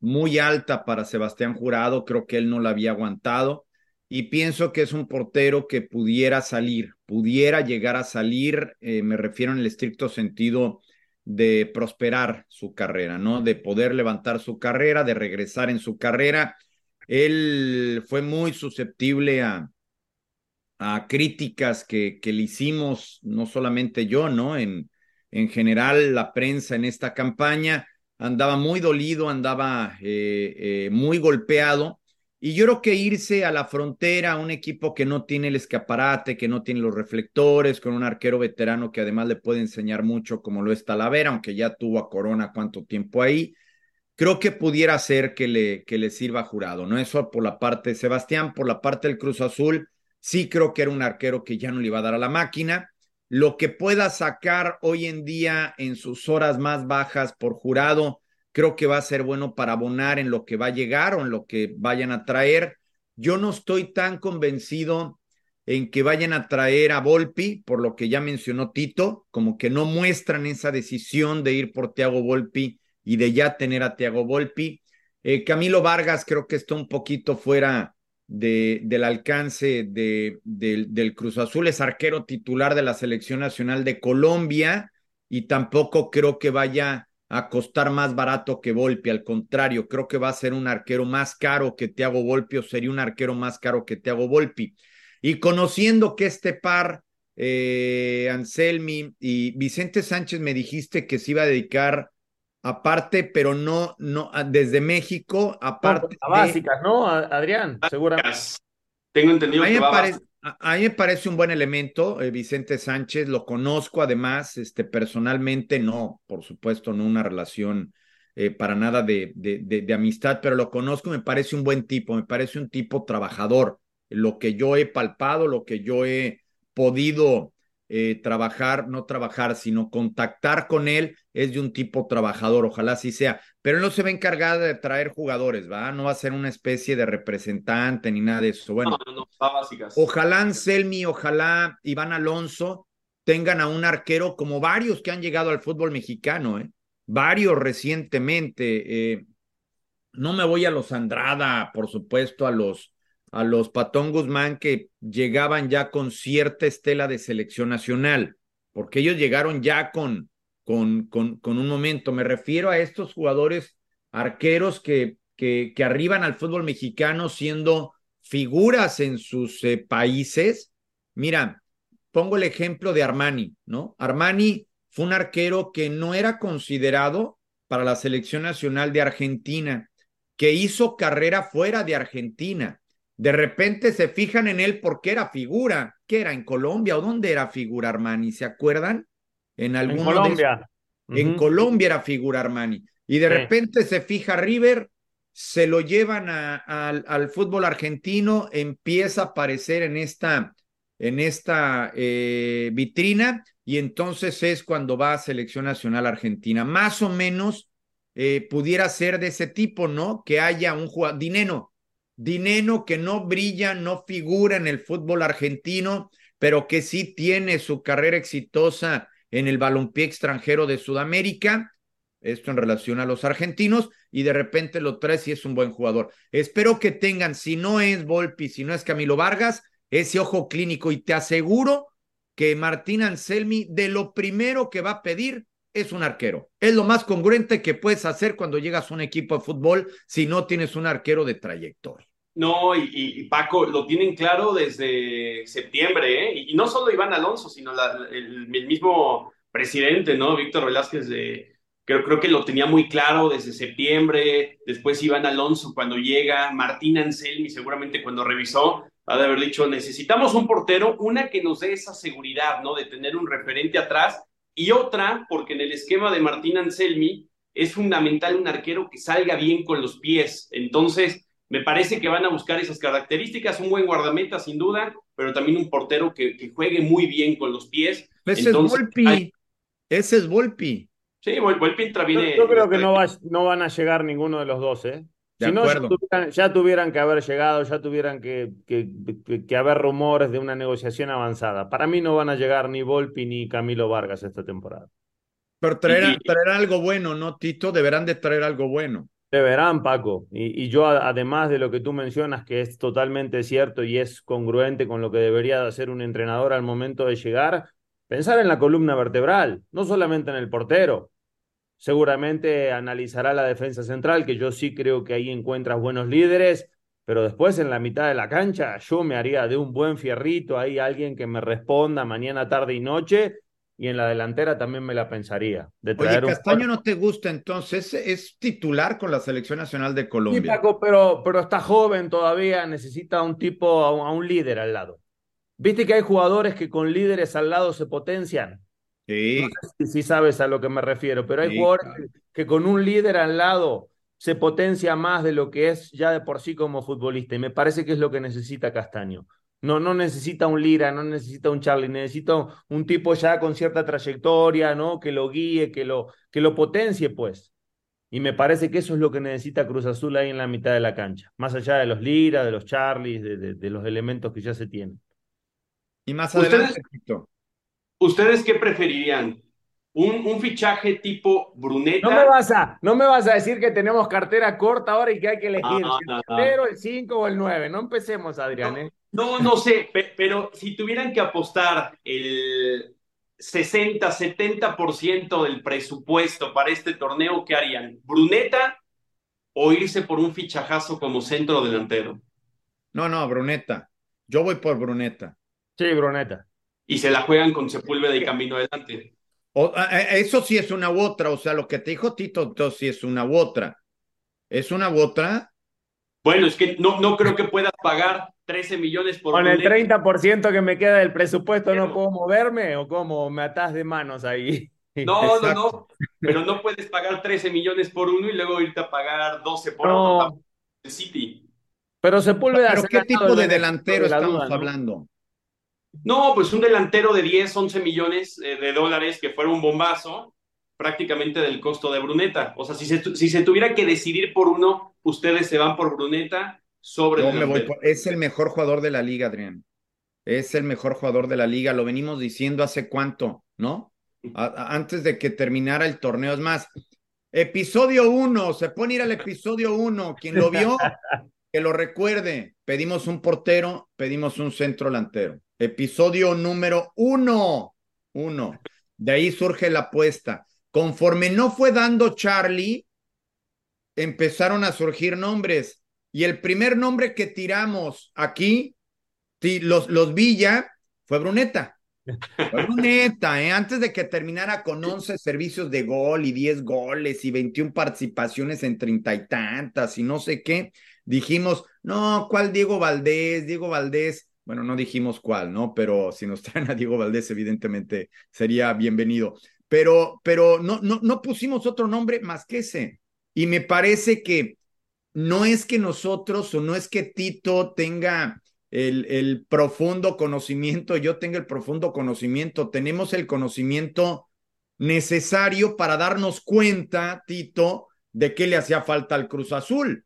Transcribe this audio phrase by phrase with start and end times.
[0.00, 2.04] muy alta para Sebastián Jurado.
[2.04, 3.66] Creo que él no la había aguantado.
[4.08, 9.52] Y pienso que es un portero que pudiera salir, pudiera llegar a salir, me refiero
[9.52, 10.80] en el estricto sentido
[11.30, 13.42] de prosperar su carrera, ¿no?
[13.42, 16.56] De poder levantar su carrera, de regresar en su carrera.
[17.06, 19.70] Él fue muy susceptible a,
[20.78, 24.56] a críticas que, que le hicimos, no solamente yo, ¿no?
[24.56, 24.88] En,
[25.30, 32.00] en general, la prensa en esta campaña andaba muy dolido, andaba eh, eh, muy golpeado
[32.40, 35.56] y yo creo que irse a la frontera, a un equipo que no tiene el
[35.56, 40.04] escaparate, que no tiene los reflectores, con un arquero veterano que además le puede enseñar
[40.04, 43.54] mucho, como lo es Talavera, aunque ya tuvo a Corona cuánto tiempo ahí,
[44.16, 46.98] creo que pudiera ser que le, que le sirva jurado, ¿no?
[46.98, 49.88] Eso por la parte de Sebastián, por la parte del Cruz Azul,
[50.20, 52.28] sí creo que era un arquero que ya no le iba a dar a la
[52.28, 52.90] máquina.
[53.28, 58.22] lo que pueda sacar hoy en día en sus horas más bajas por jurado,
[58.58, 61.20] creo que va a ser bueno para abonar en lo que va a llegar o
[61.20, 62.76] en lo que vayan a traer.
[63.14, 65.20] Yo no estoy tan convencido
[65.64, 69.70] en que vayan a traer a Volpi, por lo que ya mencionó Tito, como que
[69.70, 74.24] no muestran esa decisión de ir por Tiago Volpi y de ya tener a Tiago
[74.24, 74.82] Volpi.
[75.22, 77.94] Eh, Camilo Vargas creo que está un poquito fuera
[78.26, 84.00] de, del alcance de, del Cruz Azul, es arquero titular de la Selección Nacional de
[84.00, 84.90] Colombia
[85.28, 90.18] y tampoco creo que vaya a costar más barato que Volpi, al contrario, creo que
[90.18, 93.58] va a ser un arquero más caro que Thiago Volpi o sería un arquero más
[93.58, 94.74] caro que Thiago Volpi.
[95.20, 97.02] Y conociendo que este par,
[97.36, 102.10] eh, Anselmi y Vicente Sánchez, me dijiste que se iba a dedicar
[102.62, 106.16] aparte, pero no, no, desde México, aparte.
[106.20, 107.78] a básicas, ¿no, Adrián?
[107.90, 108.38] Seguramente.
[109.12, 110.08] Tengo entendido que va
[110.42, 115.78] a, mí me parece un buen elemento, eh, Vicente Sánchez, lo conozco además, este, personalmente,
[115.78, 117.92] no, por supuesto, no una relación
[118.36, 122.14] eh, para nada de, de, de, amistad, pero lo conozco, me parece un buen tipo,
[122.14, 123.80] me parece un tipo trabajador.
[124.10, 126.42] Lo que yo he palpado, lo que yo he
[126.72, 127.52] podido
[127.88, 133.12] eh, trabajar, no trabajar, sino contactar con él, es de un tipo trabajador, ojalá así
[133.12, 135.92] sea, pero no se va a encargar de traer jugadores, ¿va?
[135.92, 138.74] No va a ser una especie de representante ni nada de eso.
[138.74, 139.94] Bueno, no, no, básicas.
[139.96, 142.88] ojalá Anselmi, ojalá Iván Alonso
[143.22, 146.70] tengan a un arquero como varios que han llegado al fútbol mexicano, ¿eh?
[147.06, 149.12] Varios recientemente.
[149.12, 149.26] Eh,
[150.14, 152.92] no me voy a los Andrada, por supuesto, a los
[153.30, 158.38] a los Patón Guzmán que llegaban ya con cierta estela de selección nacional,
[158.72, 160.30] porque ellos llegaron ya con,
[160.68, 162.12] con, con, con un momento.
[162.12, 163.78] Me refiero a estos jugadores
[164.12, 170.74] arqueros que, que, que arriban al fútbol mexicano siendo figuras en sus eh, países.
[171.14, 171.62] Mira,
[172.10, 173.96] pongo el ejemplo de Armani, ¿no?
[173.96, 179.88] Armani fue un arquero que no era considerado para la selección nacional de Argentina,
[180.36, 182.78] que hizo carrera fuera de Argentina
[183.18, 185.96] de repente se fijan en él porque era figura.
[186.06, 186.32] ¿Qué era?
[186.32, 188.30] ¿En Colombia o dónde era figura Armani?
[188.30, 189.08] ¿Se acuerdan?
[189.58, 190.66] En, en Colombia.
[191.08, 192.82] En Colombia era figura Armani.
[193.06, 194.90] Y de repente se fija River,
[195.32, 200.54] se lo llevan al fútbol argentino, empieza a aparecer en esta,
[200.98, 206.64] en esta eh, vitrina y entonces es cuando va a Selección Nacional Argentina.
[206.64, 207.70] Más o menos
[208.14, 210.22] eh, pudiera ser de ese tipo, ¿no?
[210.24, 211.72] Que haya un jugador, Dineno,
[212.16, 217.82] Dineno que no brilla, no figura en el fútbol argentino, pero que sí tiene su
[217.82, 221.72] carrera exitosa en el balompié extranjero de Sudamérica.
[222.20, 225.70] Esto en relación a los argentinos, y de repente lo trae y es un buen
[225.70, 226.10] jugador.
[226.32, 230.90] Espero que tengan, si no es Volpi, si no es Camilo Vargas, ese ojo clínico,
[230.90, 231.86] y te aseguro
[232.34, 236.50] que Martín Anselmi, de lo primero que va a pedir es un arquero.
[236.60, 240.26] Es lo más congruente que puedes hacer cuando llegas a un equipo de fútbol si
[240.26, 242.07] no tienes un arquero de trayectoria.
[242.38, 246.44] No, y, Paco, lo tienen claro desde septiembre, ¿eh?
[246.46, 247.72] Y, no solo Iván Alonso, sino
[248.12, 250.36] el, mismo presidente, ¿no?
[250.36, 255.74] Víctor Velázquez, de, creo, creo que lo tenía muy claro desde septiembre, después Iván Alonso
[255.74, 261.30] cuando llega, Martín Anselmi seguramente cuando revisó, ha de haber dicho, necesitamos un portero, una
[261.30, 262.76] que nos dé esa seguridad, ¿no?
[262.76, 264.22] De tener un referente atrás,
[264.54, 269.34] y otra, porque en el esquema de Martín Anselmi es fundamental un arquero que salga
[269.34, 273.86] bien con los pies, entonces me parece que van a buscar esas características, un buen
[273.86, 278.08] guardameta sin duda, pero también un portero que, que juegue muy bien con los pies.
[278.24, 279.32] Ese es Volpi.
[279.88, 280.88] Ese es Volpi.
[281.20, 282.36] Sí, Volpi entra bien.
[282.36, 285.04] Yo, creo que no, va, no van a llegar ninguno de los dos, ¿eh?
[285.40, 285.64] si no,
[286.30, 288.88] ya tuvieran, que haber llegado, ya tuvieran que, que,
[289.46, 291.70] que, haber rumores de una negociación avanzada.
[291.70, 294.88] Para mí no van a llegar ni Volpi ni Camilo Vargas esta temporada.
[295.60, 297.72] Pero traer, traer algo bueno, ¿no, Tito?
[297.72, 299.08] Deberán de traer algo bueno.
[299.30, 300.26] Deberán, Paco.
[300.30, 304.88] Y, yo, además de lo que tú mencionas, que es totalmente cierto y es congruente
[304.88, 307.68] con lo que debería de hacer un entrenador al momento de llegar,
[308.06, 311.10] pensar en la columna vertebral, no solamente en el portero.
[311.76, 316.70] Seguramente analizará la defensa central, que yo sí creo que ahí encuentras buenos líderes,
[317.04, 320.58] pero después en la mitad de la cancha yo me haría de un buen fierrito
[320.58, 323.40] ahí alguien que me responda mañana, tarde y noche
[323.80, 325.70] y en la delantera también me la pensaría.
[325.80, 330.08] De traer Oye, Castaño no te gusta entonces, es titular con la selección nacional de
[330.08, 330.42] Colombia.
[330.42, 334.98] Sí, Paco, pero, pero está joven todavía, necesita un tipo, a un, líder al lado.
[335.58, 338.60] Viste que hay jugadores que con líderes al lado se potencian.
[339.06, 339.46] Sí.
[339.86, 343.38] si, sabes a lo que me refiero, pero hay jugadores que, con un líder al
[343.38, 347.36] lado se potencia más de lo que es ya de por sí como futbolista.
[347.36, 349.24] Y me parece que es lo que necesita Castaño.
[349.60, 353.84] No, no necesita un Lira, no necesita un Charlie, necesita un tipo ya con cierta
[353.84, 355.00] trayectoria, ¿no?
[355.00, 357.52] Que lo guíe, que lo, que lo potencie, pues.
[358.10, 360.72] Y me parece que eso es lo que necesita Cruz Azul ahí en la mitad
[360.72, 364.32] de la cancha, más allá de los Lira, de los Charlies, de, de, los elementos
[364.32, 365.00] que ya se tienen.
[366.06, 367.24] Y más adelante, ¿Ustedes,
[367.98, 369.42] ¿Ustedes qué preferirían?
[369.92, 372.08] Un, un, fichaje tipo Bruneta.
[372.08, 375.18] No me, vas a, no me vas a decir que tenemos cartera corta ahora y
[375.18, 375.84] que hay que elegir
[376.28, 377.68] el el 5 o el 9.
[377.68, 378.74] No empecemos, Adrián.
[378.74, 378.92] No, ¿eh?
[379.12, 382.94] No, no sé, pero si tuvieran que apostar el
[383.38, 387.98] 60, 70% del presupuesto para este torneo, ¿qué harían?
[388.04, 388.78] ¿Bruneta
[389.54, 392.20] o irse por un fichajazo como centro delantero?
[392.92, 393.88] No, no, Bruneta.
[394.26, 395.36] Yo voy por Bruneta.
[395.76, 396.46] Sí, Bruneta.
[396.86, 399.14] Y se la juegan con Sepúlveda y Camino Adelante.
[400.10, 402.88] eso sí es una u otra, o sea, lo que te dijo Tito, entonces sí
[402.88, 403.78] es una u otra.
[404.50, 405.52] ¿Es una u otra?
[406.24, 410.50] Bueno, es que no, no creo que puedas pagar 13 millones por Con el 30%
[410.50, 414.70] que me queda del presupuesto, ¿no puedo moverme o cómo me atás de manos ahí?
[415.06, 415.86] No, no, no.
[416.18, 419.86] Pero no puedes pagar 13 millones por uno y luego irte a pagar 12 por
[419.88, 420.40] otro.
[420.82, 421.48] El City.
[422.00, 422.70] Pero Sepúlveda.
[422.70, 425.06] ¿Pero qué tipo de delantero estamos hablando?
[426.02, 430.34] No, pues un delantero de 10, 11 millones eh, de dólares que fuera un bombazo,
[430.76, 432.54] prácticamente del costo de Bruneta.
[432.56, 435.94] O sea, si se, si se tuviera que decidir por uno, ustedes se van por
[435.94, 437.22] Bruneta sobre
[437.82, 439.64] Es el mejor jugador de la liga, Adrián.
[440.24, 441.72] Es el mejor jugador de la liga.
[441.72, 443.92] Lo venimos diciendo hace cuánto, ¿no?
[444.34, 446.32] antes de que terminara el torneo.
[446.32, 446.68] Es más,
[447.32, 450.14] episodio uno, se pone ir al episodio uno.
[450.14, 450.76] Quien lo vio,
[451.52, 452.56] que lo recuerde.
[452.64, 455.40] Pedimos un portero, pedimos un centro delantero.
[455.58, 457.74] Episodio número uno.
[458.14, 458.60] Uno.
[458.96, 460.46] De ahí surge la apuesta.
[460.70, 462.86] Conforme no fue dando Charlie,
[463.96, 465.82] empezaron a surgir nombres.
[466.12, 468.74] Y el primer nombre que tiramos aquí,
[469.40, 470.70] los, los Villa,
[471.06, 471.78] fue Bruneta.
[472.52, 473.50] Bruneta, ¿eh?
[473.50, 478.62] antes de que terminara con 11 servicios de gol y 10 goles y 21 participaciones
[478.62, 480.72] en treinta y tantas y no sé qué,
[481.04, 483.46] dijimos, no, ¿cuál Diego Valdés?
[483.46, 485.74] Diego Valdés, bueno, no dijimos cuál, ¿no?
[485.74, 489.34] Pero si nos traen a Diego Valdés, evidentemente sería bienvenido.
[489.68, 493.00] Pero, pero no, no, no pusimos otro nombre más que ese.
[493.34, 494.56] Y me parece que
[495.18, 501.18] no es que nosotros o no es que Tito tenga el, el, profundo conocimiento, yo
[501.18, 504.28] tenga el profundo conocimiento, tenemos el conocimiento
[504.78, 510.04] necesario para darnos cuenta, Tito, de qué le hacía falta al Cruz Azul.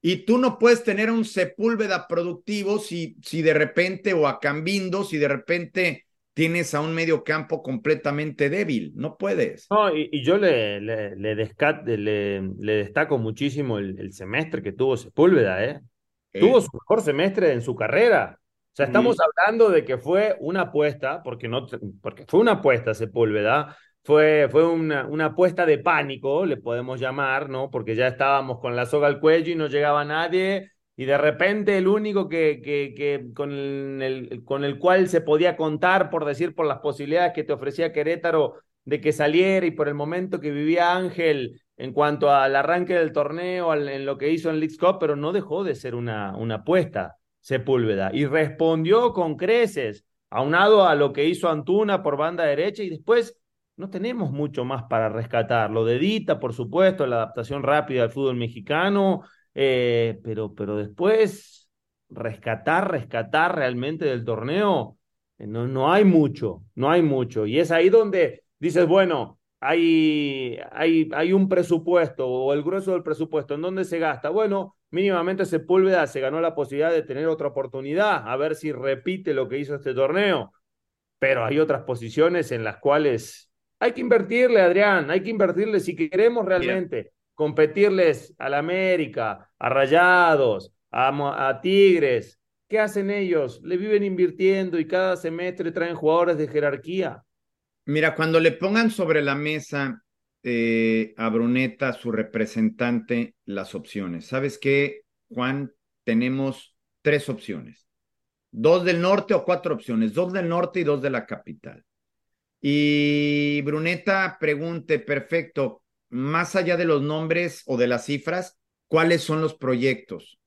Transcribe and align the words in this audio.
Y 0.00 0.26
tú 0.26 0.38
no 0.38 0.60
puedes 0.60 0.84
tener 0.84 1.10
un 1.10 1.24
Sepúlveda 1.24 2.06
productivo 2.06 2.78
si, 2.78 3.16
si 3.20 3.42
de 3.42 3.54
repente, 3.54 4.14
o 4.14 4.28
a 4.28 4.38
Cambindo, 4.38 5.02
si 5.02 5.18
de 5.18 5.26
repente 5.26 6.06
tienes 6.34 6.74
a 6.74 6.80
un 6.80 6.94
medio 6.94 7.24
campo 7.24 7.62
completamente 7.62 8.48
débil, 8.48 8.92
no 8.94 9.16
puedes. 9.16 9.66
No, 9.70 9.94
y, 9.94 10.22
yo 10.22 10.38
le, 10.38 10.80
le, 10.80 11.16
le, 11.16 11.34
le, 11.36 12.72
destaco 12.76 13.18
muchísimo 13.18 13.78
el, 13.78 14.12
semestre 14.12 14.62
que 14.62 14.72
tuvo 14.72 14.96
Sepúlveda, 14.96 15.64
¿eh? 15.64 15.80
Tuvo 16.32 16.60
su 16.62 16.70
mejor 16.72 17.02
semestre 17.02 17.52
en 17.52 17.60
su 17.60 17.74
carrera. 17.74 18.38
O 18.38 18.74
sea, 18.74 18.86
estamos 18.86 19.18
hablando 19.20 19.68
de 19.68 19.84
que 19.84 19.98
fue 19.98 20.34
una 20.40 20.62
apuesta, 20.62 21.22
porque, 21.22 21.46
no, 21.46 21.66
porque 22.00 22.24
fue 22.26 22.40
una 22.40 22.52
apuesta 22.52 22.94
Sepúlveda, 22.94 23.76
fue, 24.02 24.48
fue 24.50 24.66
una, 24.66 25.06
una 25.06 25.26
apuesta 25.26 25.66
de 25.66 25.78
pánico, 25.78 26.46
le 26.46 26.56
podemos 26.56 26.98
llamar, 26.98 27.50
¿no? 27.50 27.70
Porque 27.70 27.94
ya 27.94 28.08
estábamos 28.08 28.60
con 28.60 28.74
la 28.74 28.86
soga 28.86 29.08
al 29.08 29.20
cuello 29.20 29.52
y 29.52 29.56
no 29.56 29.66
llegaba 29.66 30.06
nadie, 30.06 30.71
y 30.96 31.04
de 31.04 31.18
repente 31.18 31.78
el 31.78 31.88
único 31.88 32.28
que, 32.28 32.60
que, 32.62 33.30
con, 33.34 33.50
el, 34.02 34.42
con 34.44 34.64
el 34.64 34.78
cual 34.78 35.08
se 35.08 35.20
podía 35.20 35.56
contar, 35.56 36.10
por 36.10 36.24
decir, 36.24 36.54
por 36.54 36.66
las 36.66 36.80
posibilidades 36.80 37.32
que 37.32 37.44
te 37.44 37.52
ofrecía 37.52 37.92
Querétaro 37.92 38.56
de 38.84 39.00
que 39.00 39.12
saliera 39.12 39.64
y 39.66 39.70
por 39.70 39.88
el 39.88 39.94
momento 39.94 40.40
que 40.40 40.50
vivía 40.50 40.94
Ángel 40.94 41.62
en 41.76 41.92
cuanto 41.92 42.30
al 42.30 42.54
arranque 42.54 42.94
del 42.94 43.12
torneo, 43.12 43.74
en 43.74 44.04
lo 44.04 44.18
que 44.18 44.30
hizo 44.30 44.50
en 44.50 44.60
League 44.60 44.76
Cup, 44.78 44.98
pero 45.00 45.16
no 45.16 45.32
dejó 45.32 45.64
de 45.64 45.74
ser 45.74 45.94
una, 45.94 46.36
una 46.36 46.56
apuesta 46.56 47.16
Sepúlveda 47.40 48.10
y 48.12 48.24
respondió 48.24 49.12
con 49.12 49.36
creces, 49.36 50.04
aunado 50.30 50.86
a 50.86 50.94
lo 50.94 51.12
que 51.12 51.26
hizo 51.26 51.48
Antuna 51.48 52.02
por 52.02 52.16
banda 52.16 52.44
derecha 52.44 52.82
y 52.84 52.90
después 52.90 53.36
no 53.76 53.90
tenemos 53.90 54.30
mucho 54.30 54.64
más 54.64 54.84
para 54.84 55.08
rescatar. 55.08 55.70
Lo 55.70 55.84
de 55.84 55.98
Dita, 55.98 56.38
por 56.38 56.52
supuesto, 56.52 57.06
la 57.06 57.16
adaptación 57.16 57.62
rápida 57.62 58.04
al 58.04 58.10
fútbol 58.10 58.36
mexicano, 58.36 59.22
eh, 59.54 60.18
pero, 60.22 60.54
pero 60.54 60.76
después, 60.76 61.68
rescatar, 62.08 62.90
rescatar 62.90 63.56
realmente 63.56 64.04
del 64.04 64.24
torneo, 64.24 64.98
eh, 65.38 65.46
no, 65.46 65.66
no 65.66 65.92
hay 65.92 66.04
mucho, 66.04 66.62
no 66.74 66.90
hay 66.90 67.02
mucho. 67.02 67.46
Y 67.46 67.58
es 67.58 67.70
ahí 67.70 67.88
donde 67.88 68.44
dices, 68.58 68.86
bueno, 68.86 69.38
hay, 69.60 70.58
hay, 70.72 71.08
hay 71.14 71.32
un 71.32 71.48
presupuesto 71.48 72.26
o 72.26 72.52
el 72.52 72.62
grueso 72.62 72.92
del 72.92 73.02
presupuesto, 73.02 73.54
¿en 73.54 73.62
dónde 73.62 73.84
se 73.84 73.98
gasta? 73.98 74.30
Bueno, 74.30 74.76
mínimamente 74.90 75.44
Sepúlveda 75.44 76.06
se 76.06 76.20
ganó 76.20 76.40
la 76.40 76.54
posibilidad 76.54 76.90
de 76.90 77.02
tener 77.02 77.26
otra 77.26 77.48
oportunidad, 77.48 78.28
a 78.28 78.36
ver 78.36 78.54
si 78.56 78.72
repite 78.72 79.34
lo 79.34 79.48
que 79.48 79.58
hizo 79.58 79.74
este 79.76 79.94
torneo. 79.94 80.52
Pero 81.18 81.44
hay 81.44 81.60
otras 81.60 81.82
posiciones 81.82 82.50
en 82.50 82.64
las 82.64 82.78
cuales 82.78 83.52
hay 83.78 83.92
que 83.92 84.00
invertirle, 84.00 84.60
Adrián, 84.60 85.10
hay 85.10 85.22
que 85.22 85.30
invertirle 85.30 85.78
si 85.80 85.94
queremos 85.94 86.44
realmente 86.44 87.12
competirles 87.42 88.32
al 88.38 88.54
América, 88.54 89.50
a 89.58 89.68
Rayados, 89.68 90.72
a, 90.92 91.58
Tigres. 91.60 92.38
¿Qué 92.68 92.78
hacen 92.78 93.10
ellos? 93.10 93.60
Le 93.64 93.76
viven 93.76 94.04
invirtiendo 94.04 94.78
y 94.78 94.86
cada 94.86 95.16
semestre 95.16 95.72
traen 95.72 95.96
jugadores 95.96 96.38
de 96.38 96.46
jerarquía. 96.46 97.24
Mira, 97.86 98.14
cuando 98.14 98.38
le 98.38 98.52
pongan 98.52 98.92
sobre 98.92 99.22
la 99.22 99.34
mesa 99.34 100.04
eh, 100.44 101.14
a 101.16 101.28
Bruneta, 101.30 101.92
su 101.94 102.12
representante, 102.12 103.34
las 103.44 103.74
opciones. 103.74 104.26
¿Sabes 104.26 104.56
qué, 104.56 105.00
Juan? 105.28 105.72
Tenemos 106.04 106.76
tres 107.02 107.28
opciones. 107.28 107.88
Dos 108.52 108.84
del 108.84 109.00
norte 109.00 109.34
o 109.34 109.44
cuatro 109.44 109.74
opciones. 109.74 110.14
Dos 110.14 110.32
del 110.32 110.48
norte 110.48 110.78
y 110.78 110.84
dos 110.84 111.02
de 111.02 111.10
la 111.10 111.26
capital. 111.26 111.84
Y 112.60 113.62
Bruneta 113.62 114.36
pregunte, 114.38 115.00
perfecto, 115.00 115.81
más 116.12 116.56
allá 116.56 116.76
de 116.76 116.84
los 116.84 117.02
nombres 117.02 117.62
o 117.66 117.76
de 117.76 117.86
las 117.86 118.04
cifras, 118.04 118.58
¿cuáles 118.86 119.22
son 119.22 119.40
los 119.40 119.54
proyectos? 119.54 120.38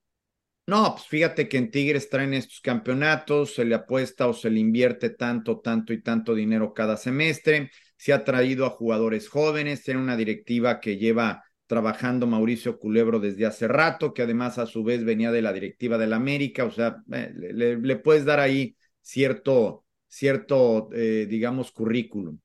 No, 0.66 0.94
pues 0.94 1.06
fíjate 1.08 1.48
que 1.48 1.58
en 1.58 1.70
Tigres 1.70 2.08
traen 2.08 2.34
estos 2.34 2.60
campeonatos, 2.60 3.54
se 3.54 3.64
le 3.64 3.74
apuesta 3.74 4.26
o 4.28 4.32
se 4.32 4.50
le 4.50 4.60
invierte 4.60 5.10
tanto, 5.10 5.60
tanto 5.60 5.92
y 5.92 6.02
tanto 6.02 6.34
dinero 6.34 6.72
cada 6.72 6.96
semestre, 6.96 7.70
se 7.96 8.12
ha 8.12 8.24
traído 8.24 8.66
a 8.66 8.70
jugadores 8.70 9.28
jóvenes, 9.28 9.82
tiene 9.82 10.00
una 10.00 10.16
directiva 10.16 10.80
que 10.80 10.96
lleva 10.96 11.44
trabajando 11.66 12.26
Mauricio 12.26 12.78
Culebro 12.78 13.18
desde 13.18 13.46
hace 13.46 13.68
rato, 13.68 14.14
que 14.14 14.22
además 14.22 14.58
a 14.58 14.66
su 14.66 14.84
vez 14.84 15.04
venía 15.04 15.32
de 15.32 15.42
la 15.42 15.52
directiva 15.52 15.98
de 15.98 16.06
la 16.06 16.16
América, 16.16 16.64
o 16.64 16.70
sea, 16.70 17.02
eh, 17.12 17.32
le, 17.34 17.96
puedes 17.96 18.24
dar 18.24 18.38
ahí 18.40 18.76
cierto, 19.00 19.84
cierto, 20.06 20.88
eh, 20.92 21.26
digamos, 21.28 21.72
currículum. 21.72 22.38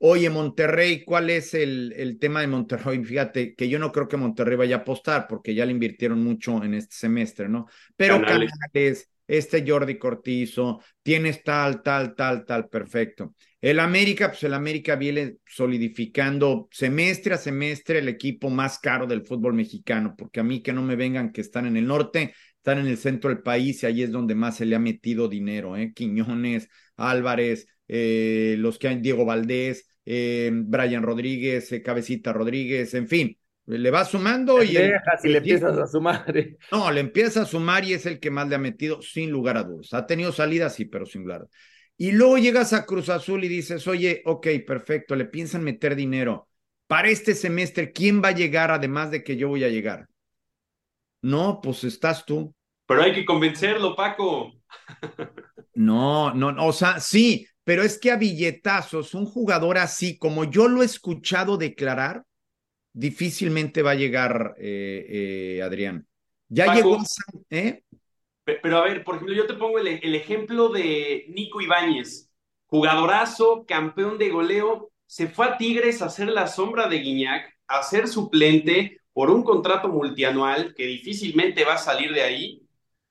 Oye, 0.00 0.30
Monterrey, 0.30 1.04
¿cuál 1.04 1.28
es 1.28 1.54
el, 1.54 1.92
el, 1.96 2.18
tema 2.20 2.40
de 2.40 2.46
Monterrey? 2.46 3.04
Fíjate 3.04 3.54
que 3.56 3.68
yo 3.68 3.80
no 3.80 3.90
creo 3.90 4.06
que 4.06 4.16
Monterrey 4.16 4.56
vaya 4.56 4.76
a 4.76 4.78
apostar 4.80 5.26
porque 5.26 5.54
ya 5.54 5.66
le 5.66 5.72
invirtieron 5.72 6.22
mucho 6.22 6.62
en 6.62 6.74
este 6.74 6.94
semestre, 6.94 7.48
¿no? 7.48 7.66
Pero 7.96 8.20
Canales, 8.20 9.10
este 9.26 9.64
Jordi 9.66 9.98
Cortizo, 9.98 10.80
tienes 11.02 11.42
tal, 11.42 11.82
tal, 11.82 12.14
tal, 12.14 12.46
tal, 12.46 12.68
perfecto. 12.68 13.34
El 13.60 13.80
América, 13.80 14.28
pues 14.28 14.44
el 14.44 14.54
América 14.54 14.94
viene 14.94 15.36
solidificando 15.44 16.68
semestre 16.70 17.34
a 17.34 17.38
semestre 17.38 17.98
el 17.98 18.08
equipo 18.08 18.50
más 18.50 18.78
caro 18.78 19.06
del 19.06 19.26
fútbol 19.26 19.54
mexicano, 19.54 20.14
porque 20.16 20.38
a 20.38 20.44
mí 20.44 20.62
que 20.62 20.72
no 20.72 20.82
me 20.82 20.94
vengan 20.94 21.32
que 21.32 21.40
están 21.40 21.66
en 21.66 21.76
el 21.76 21.86
norte, 21.86 22.34
están 22.56 22.78
en 22.78 22.86
el 22.86 22.98
centro 22.98 23.30
del 23.30 23.42
país 23.42 23.82
y 23.82 23.86
ahí 23.86 24.02
es 24.02 24.12
donde 24.12 24.36
más 24.36 24.56
se 24.56 24.64
le 24.64 24.76
ha 24.76 24.78
metido 24.78 25.28
dinero, 25.28 25.76
¿eh? 25.76 25.92
Quiñones, 25.92 26.68
Álvarez, 26.96 27.66
eh, 27.88 28.56
los 28.58 28.78
que 28.78 28.88
hay, 28.88 29.00
Diego 29.00 29.24
Valdés, 29.24 29.88
eh, 30.04 30.50
Brian 30.52 31.02
Rodríguez, 31.02 31.72
eh, 31.72 31.82
Cabecita 31.82 32.32
Rodríguez, 32.32 32.94
en 32.94 33.08
fin, 33.08 33.38
le 33.66 33.90
va 33.90 34.04
sumando 34.04 34.62
y. 34.62 34.76
si 35.20 35.28
le 35.28 35.38
empiezas 35.38 35.76
a 35.76 35.86
sumar. 35.86 36.24
No, 36.70 36.90
le 36.90 37.00
empieza 37.00 37.42
a 37.42 37.46
sumar 37.46 37.84
y 37.84 37.94
es 37.94 38.06
el 38.06 38.20
que 38.20 38.30
más 38.30 38.48
le 38.48 38.54
ha 38.54 38.58
metido, 38.58 39.02
sin 39.02 39.30
lugar 39.30 39.56
a 39.56 39.64
dudas. 39.64 39.92
Ha 39.92 40.06
tenido 40.06 40.32
salidas, 40.32 40.74
sí, 40.74 40.84
pero 40.84 41.04
sin 41.04 41.22
lugar. 41.22 41.48
Y 41.96 42.12
luego 42.12 42.38
llegas 42.38 42.72
a 42.72 42.86
Cruz 42.86 43.08
Azul 43.08 43.42
y 43.44 43.48
dices, 43.48 43.86
oye, 43.88 44.22
ok, 44.24 44.46
perfecto, 44.66 45.16
le 45.16 45.24
piensan 45.24 45.64
meter 45.64 45.96
dinero. 45.96 46.48
Para 46.86 47.08
este 47.08 47.34
semestre, 47.34 47.92
¿quién 47.92 48.22
va 48.22 48.28
a 48.28 48.34
llegar 48.34 48.70
además 48.70 49.10
de 49.10 49.24
que 49.24 49.36
yo 49.36 49.48
voy 49.48 49.64
a 49.64 49.68
llegar? 49.68 50.06
No, 51.20 51.60
pues 51.60 51.84
estás 51.84 52.24
tú. 52.24 52.54
Pero 52.88 53.02
hay 53.02 53.12
que 53.12 53.26
convencerlo, 53.26 53.94
Paco. 53.94 54.54
No, 55.74 56.32
no, 56.32 56.66
o 56.66 56.72
sea, 56.72 57.00
sí, 57.00 57.46
pero 57.62 57.82
es 57.82 57.98
que 57.98 58.10
a 58.10 58.16
billetazos, 58.16 59.12
un 59.14 59.26
jugador 59.26 59.76
así, 59.76 60.18
como 60.18 60.44
yo 60.44 60.68
lo 60.68 60.82
he 60.82 60.86
escuchado 60.86 61.58
declarar, 61.58 62.24
difícilmente 62.94 63.82
va 63.82 63.90
a 63.90 63.94
llegar 63.94 64.54
eh, 64.58 65.06
eh, 65.58 65.62
Adrián. 65.62 66.06
Ya 66.48 66.74
llegó. 66.74 66.98
¿eh? 67.50 67.82
Pero 68.44 68.78
a 68.78 68.84
ver, 68.84 69.04
por 69.04 69.16
ejemplo, 69.16 69.36
yo 69.36 69.46
te 69.46 69.54
pongo 69.54 69.78
el, 69.78 69.86
el 69.86 70.14
ejemplo 70.14 70.70
de 70.70 71.26
Nico 71.28 71.60
Ibáñez, 71.60 72.30
jugadorazo, 72.66 73.66
campeón 73.68 74.16
de 74.16 74.30
goleo, 74.30 74.90
se 75.04 75.28
fue 75.28 75.46
a 75.46 75.58
Tigres 75.58 76.00
a 76.00 76.06
hacer 76.06 76.28
la 76.28 76.46
sombra 76.46 76.88
de 76.88 77.00
Guiñac, 77.00 77.54
a 77.66 77.82
ser 77.82 78.08
suplente 78.08 79.02
por 79.12 79.30
un 79.30 79.42
contrato 79.42 79.88
multianual 79.88 80.74
que 80.74 80.86
difícilmente 80.86 81.64
va 81.64 81.74
a 81.74 81.78
salir 81.78 82.14
de 82.14 82.22
ahí 82.22 82.67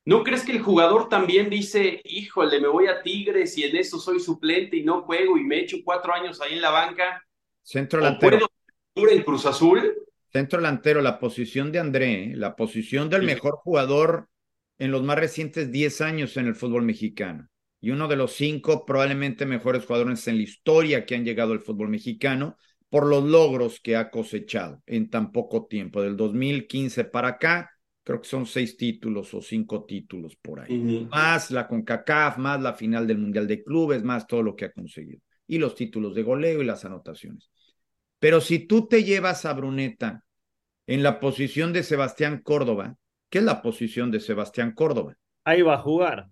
¿No 0.08 0.24
crees 0.24 0.46
que 0.46 0.54
el 0.54 0.62
jugador 0.62 1.10
también 1.10 1.50
dice, 1.50 2.02
híjole, 2.06 2.62
me 2.62 2.70
voy 2.70 2.88
a 2.88 3.02
Tigres 3.02 3.58
y 3.58 3.66
en 3.66 3.76
eso 3.76 4.00
soy 4.00 4.22
suplente 4.22 4.78
y 4.78 4.84
no 4.84 5.02
juego 5.02 5.38
y 5.38 5.44
me 5.44 5.60
echo 5.60 5.80
cuatro 5.84 6.14
años 6.14 6.40
ahí 6.40 6.54
en 6.54 6.62
la 6.62 6.70
banca? 6.70 7.22
Centro 7.62 8.00
delantero. 8.00 8.48
¿Puedo 8.94 9.12
en 9.12 9.24
Cruz 9.24 9.46
Azul? 9.46 9.94
Centro 10.32 10.60
delantero, 10.60 11.02
la 11.02 11.20
posición 11.20 11.74
de 11.74 11.80
André, 11.80 12.32
la 12.38 12.56
posición 12.56 13.10
del 13.10 13.24
mejor 13.24 13.58
jugador 13.58 14.30
en 14.78 14.92
los 14.92 15.04
más 15.04 15.20
recientes 15.20 15.74
diez 15.74 16.00
años 16.00 16.38
en 16.38 16.48
el 16.48 16.56
fútbol 16.56 16.84
mexicano. 16.84 17.50
Y 17.82 17.90
uno 17.90 18.08
de 18.08 18.16
los 18.16 18.32
cinco 18.32 18.86
probablemente 18.86 19.46
mejores 19.46 19.86
jugadores 19.86 20.26
en 20.30 20.38
la 20.38 20.44
historia 20.44 21.06
que 21.06 21.16
han 21.16 21.26
llegado 21.26 21.52
al 21.52 21.60
fútbol 21.60 21.90
mexicano 21.90 22.56
por 22.90 23.08
los 23.08 23.26
logros 23.26 23.82
que 23.82 23.98
ha 23.98 24.10
cosechado 24.10 24.82
en 24.86 25.10
tan 25.10 25.34
poco 25.34 25.66
tiempo. 25.66 26.02
Del 26.02 26.16
2015 26.16 27.04
para 27.04 27.28
acá, 27.28 27.72
creo 28.08 28.22
que 28.22 28.30
son 28.30 28.46
seis 28.46 28.78
títulos 28.78 29.34
o 29.34 29.42
cinco 29.42 29.84
títulos 29.84 30.38
por 30.38 30.62
ahí, 30.62 31.06
más 31.12 31.52
la 31.52 31.68
CONCACAF, 31.68 32.38
más 32.38 32.62
la 32.62 32.74
final 32.74 33.06
del 33.06 33.18
Mundial 33.18 33.46
de 33.46 33.62
Clubes, 33.62 34.02
más 34.02 34.26
todo 34.26 34.42
lo 34.42 34.56
que 34.56 34.64
ha 34.64 34.72
conseguido, 34.72 35.20
y 35.46 35.58
los 35.58 35.76
títulos 35.76 36.16
de 36.16 36.24
goleo 36.24 36.62
y 36.62 36.66
las 36.66 36.86
anotaciones. 36.86 37.52
Pero 38.18 38.40
si 38.40 38.60
tú 38.60 38.88
te 38.88 39.04
llevas 39.04 39.44
a 39.44 39.52
Bruneta 39.52 40.24
en 40.88 41.04
la 41.04 41.20
posición 41.20 41.74
de 41.74 41.84
Sebastián 41.84 42.40
Córdoba, 42.42 42.96
¿qué 43.30 43.40
es 43.40 43.44
la 43.44 43.62
posición 43.62 44.10
de 44.10 44.22
Sebastián 44.22 44.72
Córdoba? 44.72 45.18
Ahí 45.44 45.62
va 45.62 45.74
a 45.74 45.80
jugar. 45.80 46.30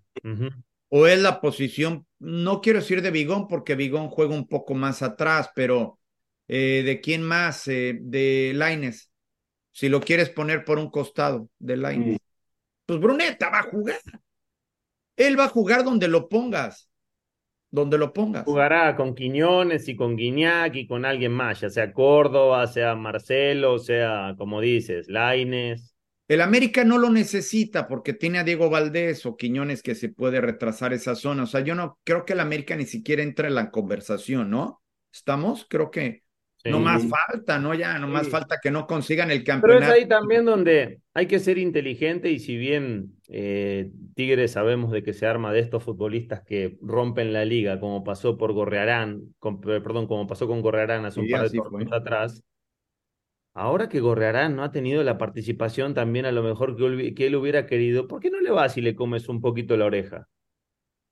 O 0.88 1.06
es 1.06 1.20
la 1.20 1.42
posición, 1.42 2.06
no 2.18 2.62
quiero 2.62 2.78
decir 2.78 3.02
de 3.02 3.10
Bigón, 3.10 3.48
porque 3.48 3.74
Bigón 3.74 4.08
juega 4.08 4.34
un 4.34 4.48
poco 4.48 4.74
más 4.74 5.02
atrás, 5.02 5.50
pero 5.54 5.98
eh, 6.48 6.82
¿de 6.86 7.02
quién 7.02 7.22
más? 7.22 7.68
Eh, 7.68 7.98
de 8.00 8.52
Laines 8.54 9.10
si 9.76 9.90
lo 9.90 10.00
quieres 10.00 10.30
poner 10.30 10.64
por 10.64 10.78
un 10.78 10.88
costado 10.88 11.50
del 11.58 11.82
line. 11.82 12.16
Pues 12.86 12.98
Bruneta 12.98 13.50
va 13.50 13.58
a 13.58 13.62
jugar. 13.64 13.98
Él 15.16 15.38
va 15.38 15.44
a 15.44 15.48
jugar 15.50 15.84
donde 15.84 16.08
lo 16.08 16.30
pongas. 16.30 16.88
Donde 17.70 17.98
lo 17.98 18.14
pongas. 18.14 18.44
Jugará 18.46 18.96
con 18.96 19.14
Quiñones 19.14 19.86
y 19.88 19.94
con 19.94 20.16
Guiñac 20.16 20.74
y 20.76 20.86
con 20.86 21.04
alguien 21.04 21.32
más, 21.32 21.60
ya 21.60 21.68
sea 21.68 21.92
Córdoba, 21.92 22.66
sea 22.68 22.94
Marcelo, 22.94 23.78
sea, 23.78 24.34
como 24.38 24.62
dices, 24.62 25.08
Laines. 25.08 25.94
El 26.26 26.40
América 26.40 26.82
no 26.82 26.96
lo 26.96 27.10
necesita 27.10 27.86
porque 27.86 28.14
tiene 28.14 28.38
a 28.38 28.44
Diego 28.44 28.70
Valdés 28.70 29.26
o 29.26 29.36
Quiñones 29.36 29.82
que 29.82 29.94
se 29.94 30.08
puede 30.08 30.40
retrasar 30.40 30.94
esa 30.94 31.14
zona. 31.14 31.42
O 31.42 31.46
sea, 31.46 31.60
yo 31.60 31.74
no 31.74 31.98
creo 32.02 32.24
que 32.24 32.32
el 32.32 32.40
América 32.40 32.76
ni 32.76 32.86
siquiera 32.86 33.22
entre 33.22 33.48
en 33.48 33.54
la 33.54 33.70
conversación, 33.70 34.48
¿no? 34.48 34.80
¿Estamos? 35.12 35.66
Creo 35.68 35.90
que 35.90 36.24
no 36.70 36.80
más 36.80 37.04
falta, 37.06 37.58
¿no? 37.58 37.74
Ya, 37.74 37.98
no 37.98 38.08
más 38.08 38.28
falta 38.28 38.58
que 38.62 38.70
no 38.70 38.86
consigan 38.86 39.30
el 39.30 39.44
campeonato. 39.44 39.80
Pero 39.80 39.92
es 39.92 39.98
ahí 40.00 40.08
también 40.08 40.44
donde 40.44 41.00
hay 41.14 41.26
que 41.26 41.38
ser 41.38 41.58
inteligente 41.58 42.30
y 42.30 42.38
si 42.38 42.56
bien 42.56 43.16
eh, 43.28 43.90
Tigres 44.14 44.52
sabemos 44.52 44.92
de 44.92 45.02
que 45.02 45.12
se 45.12 45.26
arma 45.26 45.52
de 45.52 45.60
estos 45.60 45.82
futbolistas 45.82 46.42
que 46.42 46.78
rompen 46.80 47.32
la 47.32 47.44
liga, 47.44 47.80
como 47.80 48.04
pasó 48.04 48.36
por 48.36 48.52
Gorrearán, 48.52 49.34
perdón, 49.62 50.06
como 50.06 50.26
pasó 50.26 50.46
con 50.46 50.62
Gorrearán 50.62 51.04
hace 51.04 51.20
un 51.20 51.28
par 51.28 51.48
de 51.48 51.58
años 51.58 51.92
atrás, 51.92 52.44
ahora 53.54 53.88
que 53.88 54.00
Gorrearán 54.00 54.56
no 54.56 54.62
ha 54.62 54.72
tenido 54.72 55.02
la 55.02 55.18
participación 55.18 55.94
también 55.94 56.26
a 56.26 56.32
lo 56.32 56.42
mejor 56.42 56.76
que, 56.76 57.14
que 57.14 57.26
él 57.26 57.36
hubiera 57.36 57.66
querido, 57.66 58.06
¿por 58.06 58.20
qué 58.20 58.30
no 58.30 58.40
le 58.40 58.50
vas 58.50 58.76
y 58.76 58.82
le 58.82 58.94
comes 58.94 59.28
un 59.28 59.40
poquito 59.40 59.76
la 59.76 59.86
oreja? 59.86 60.28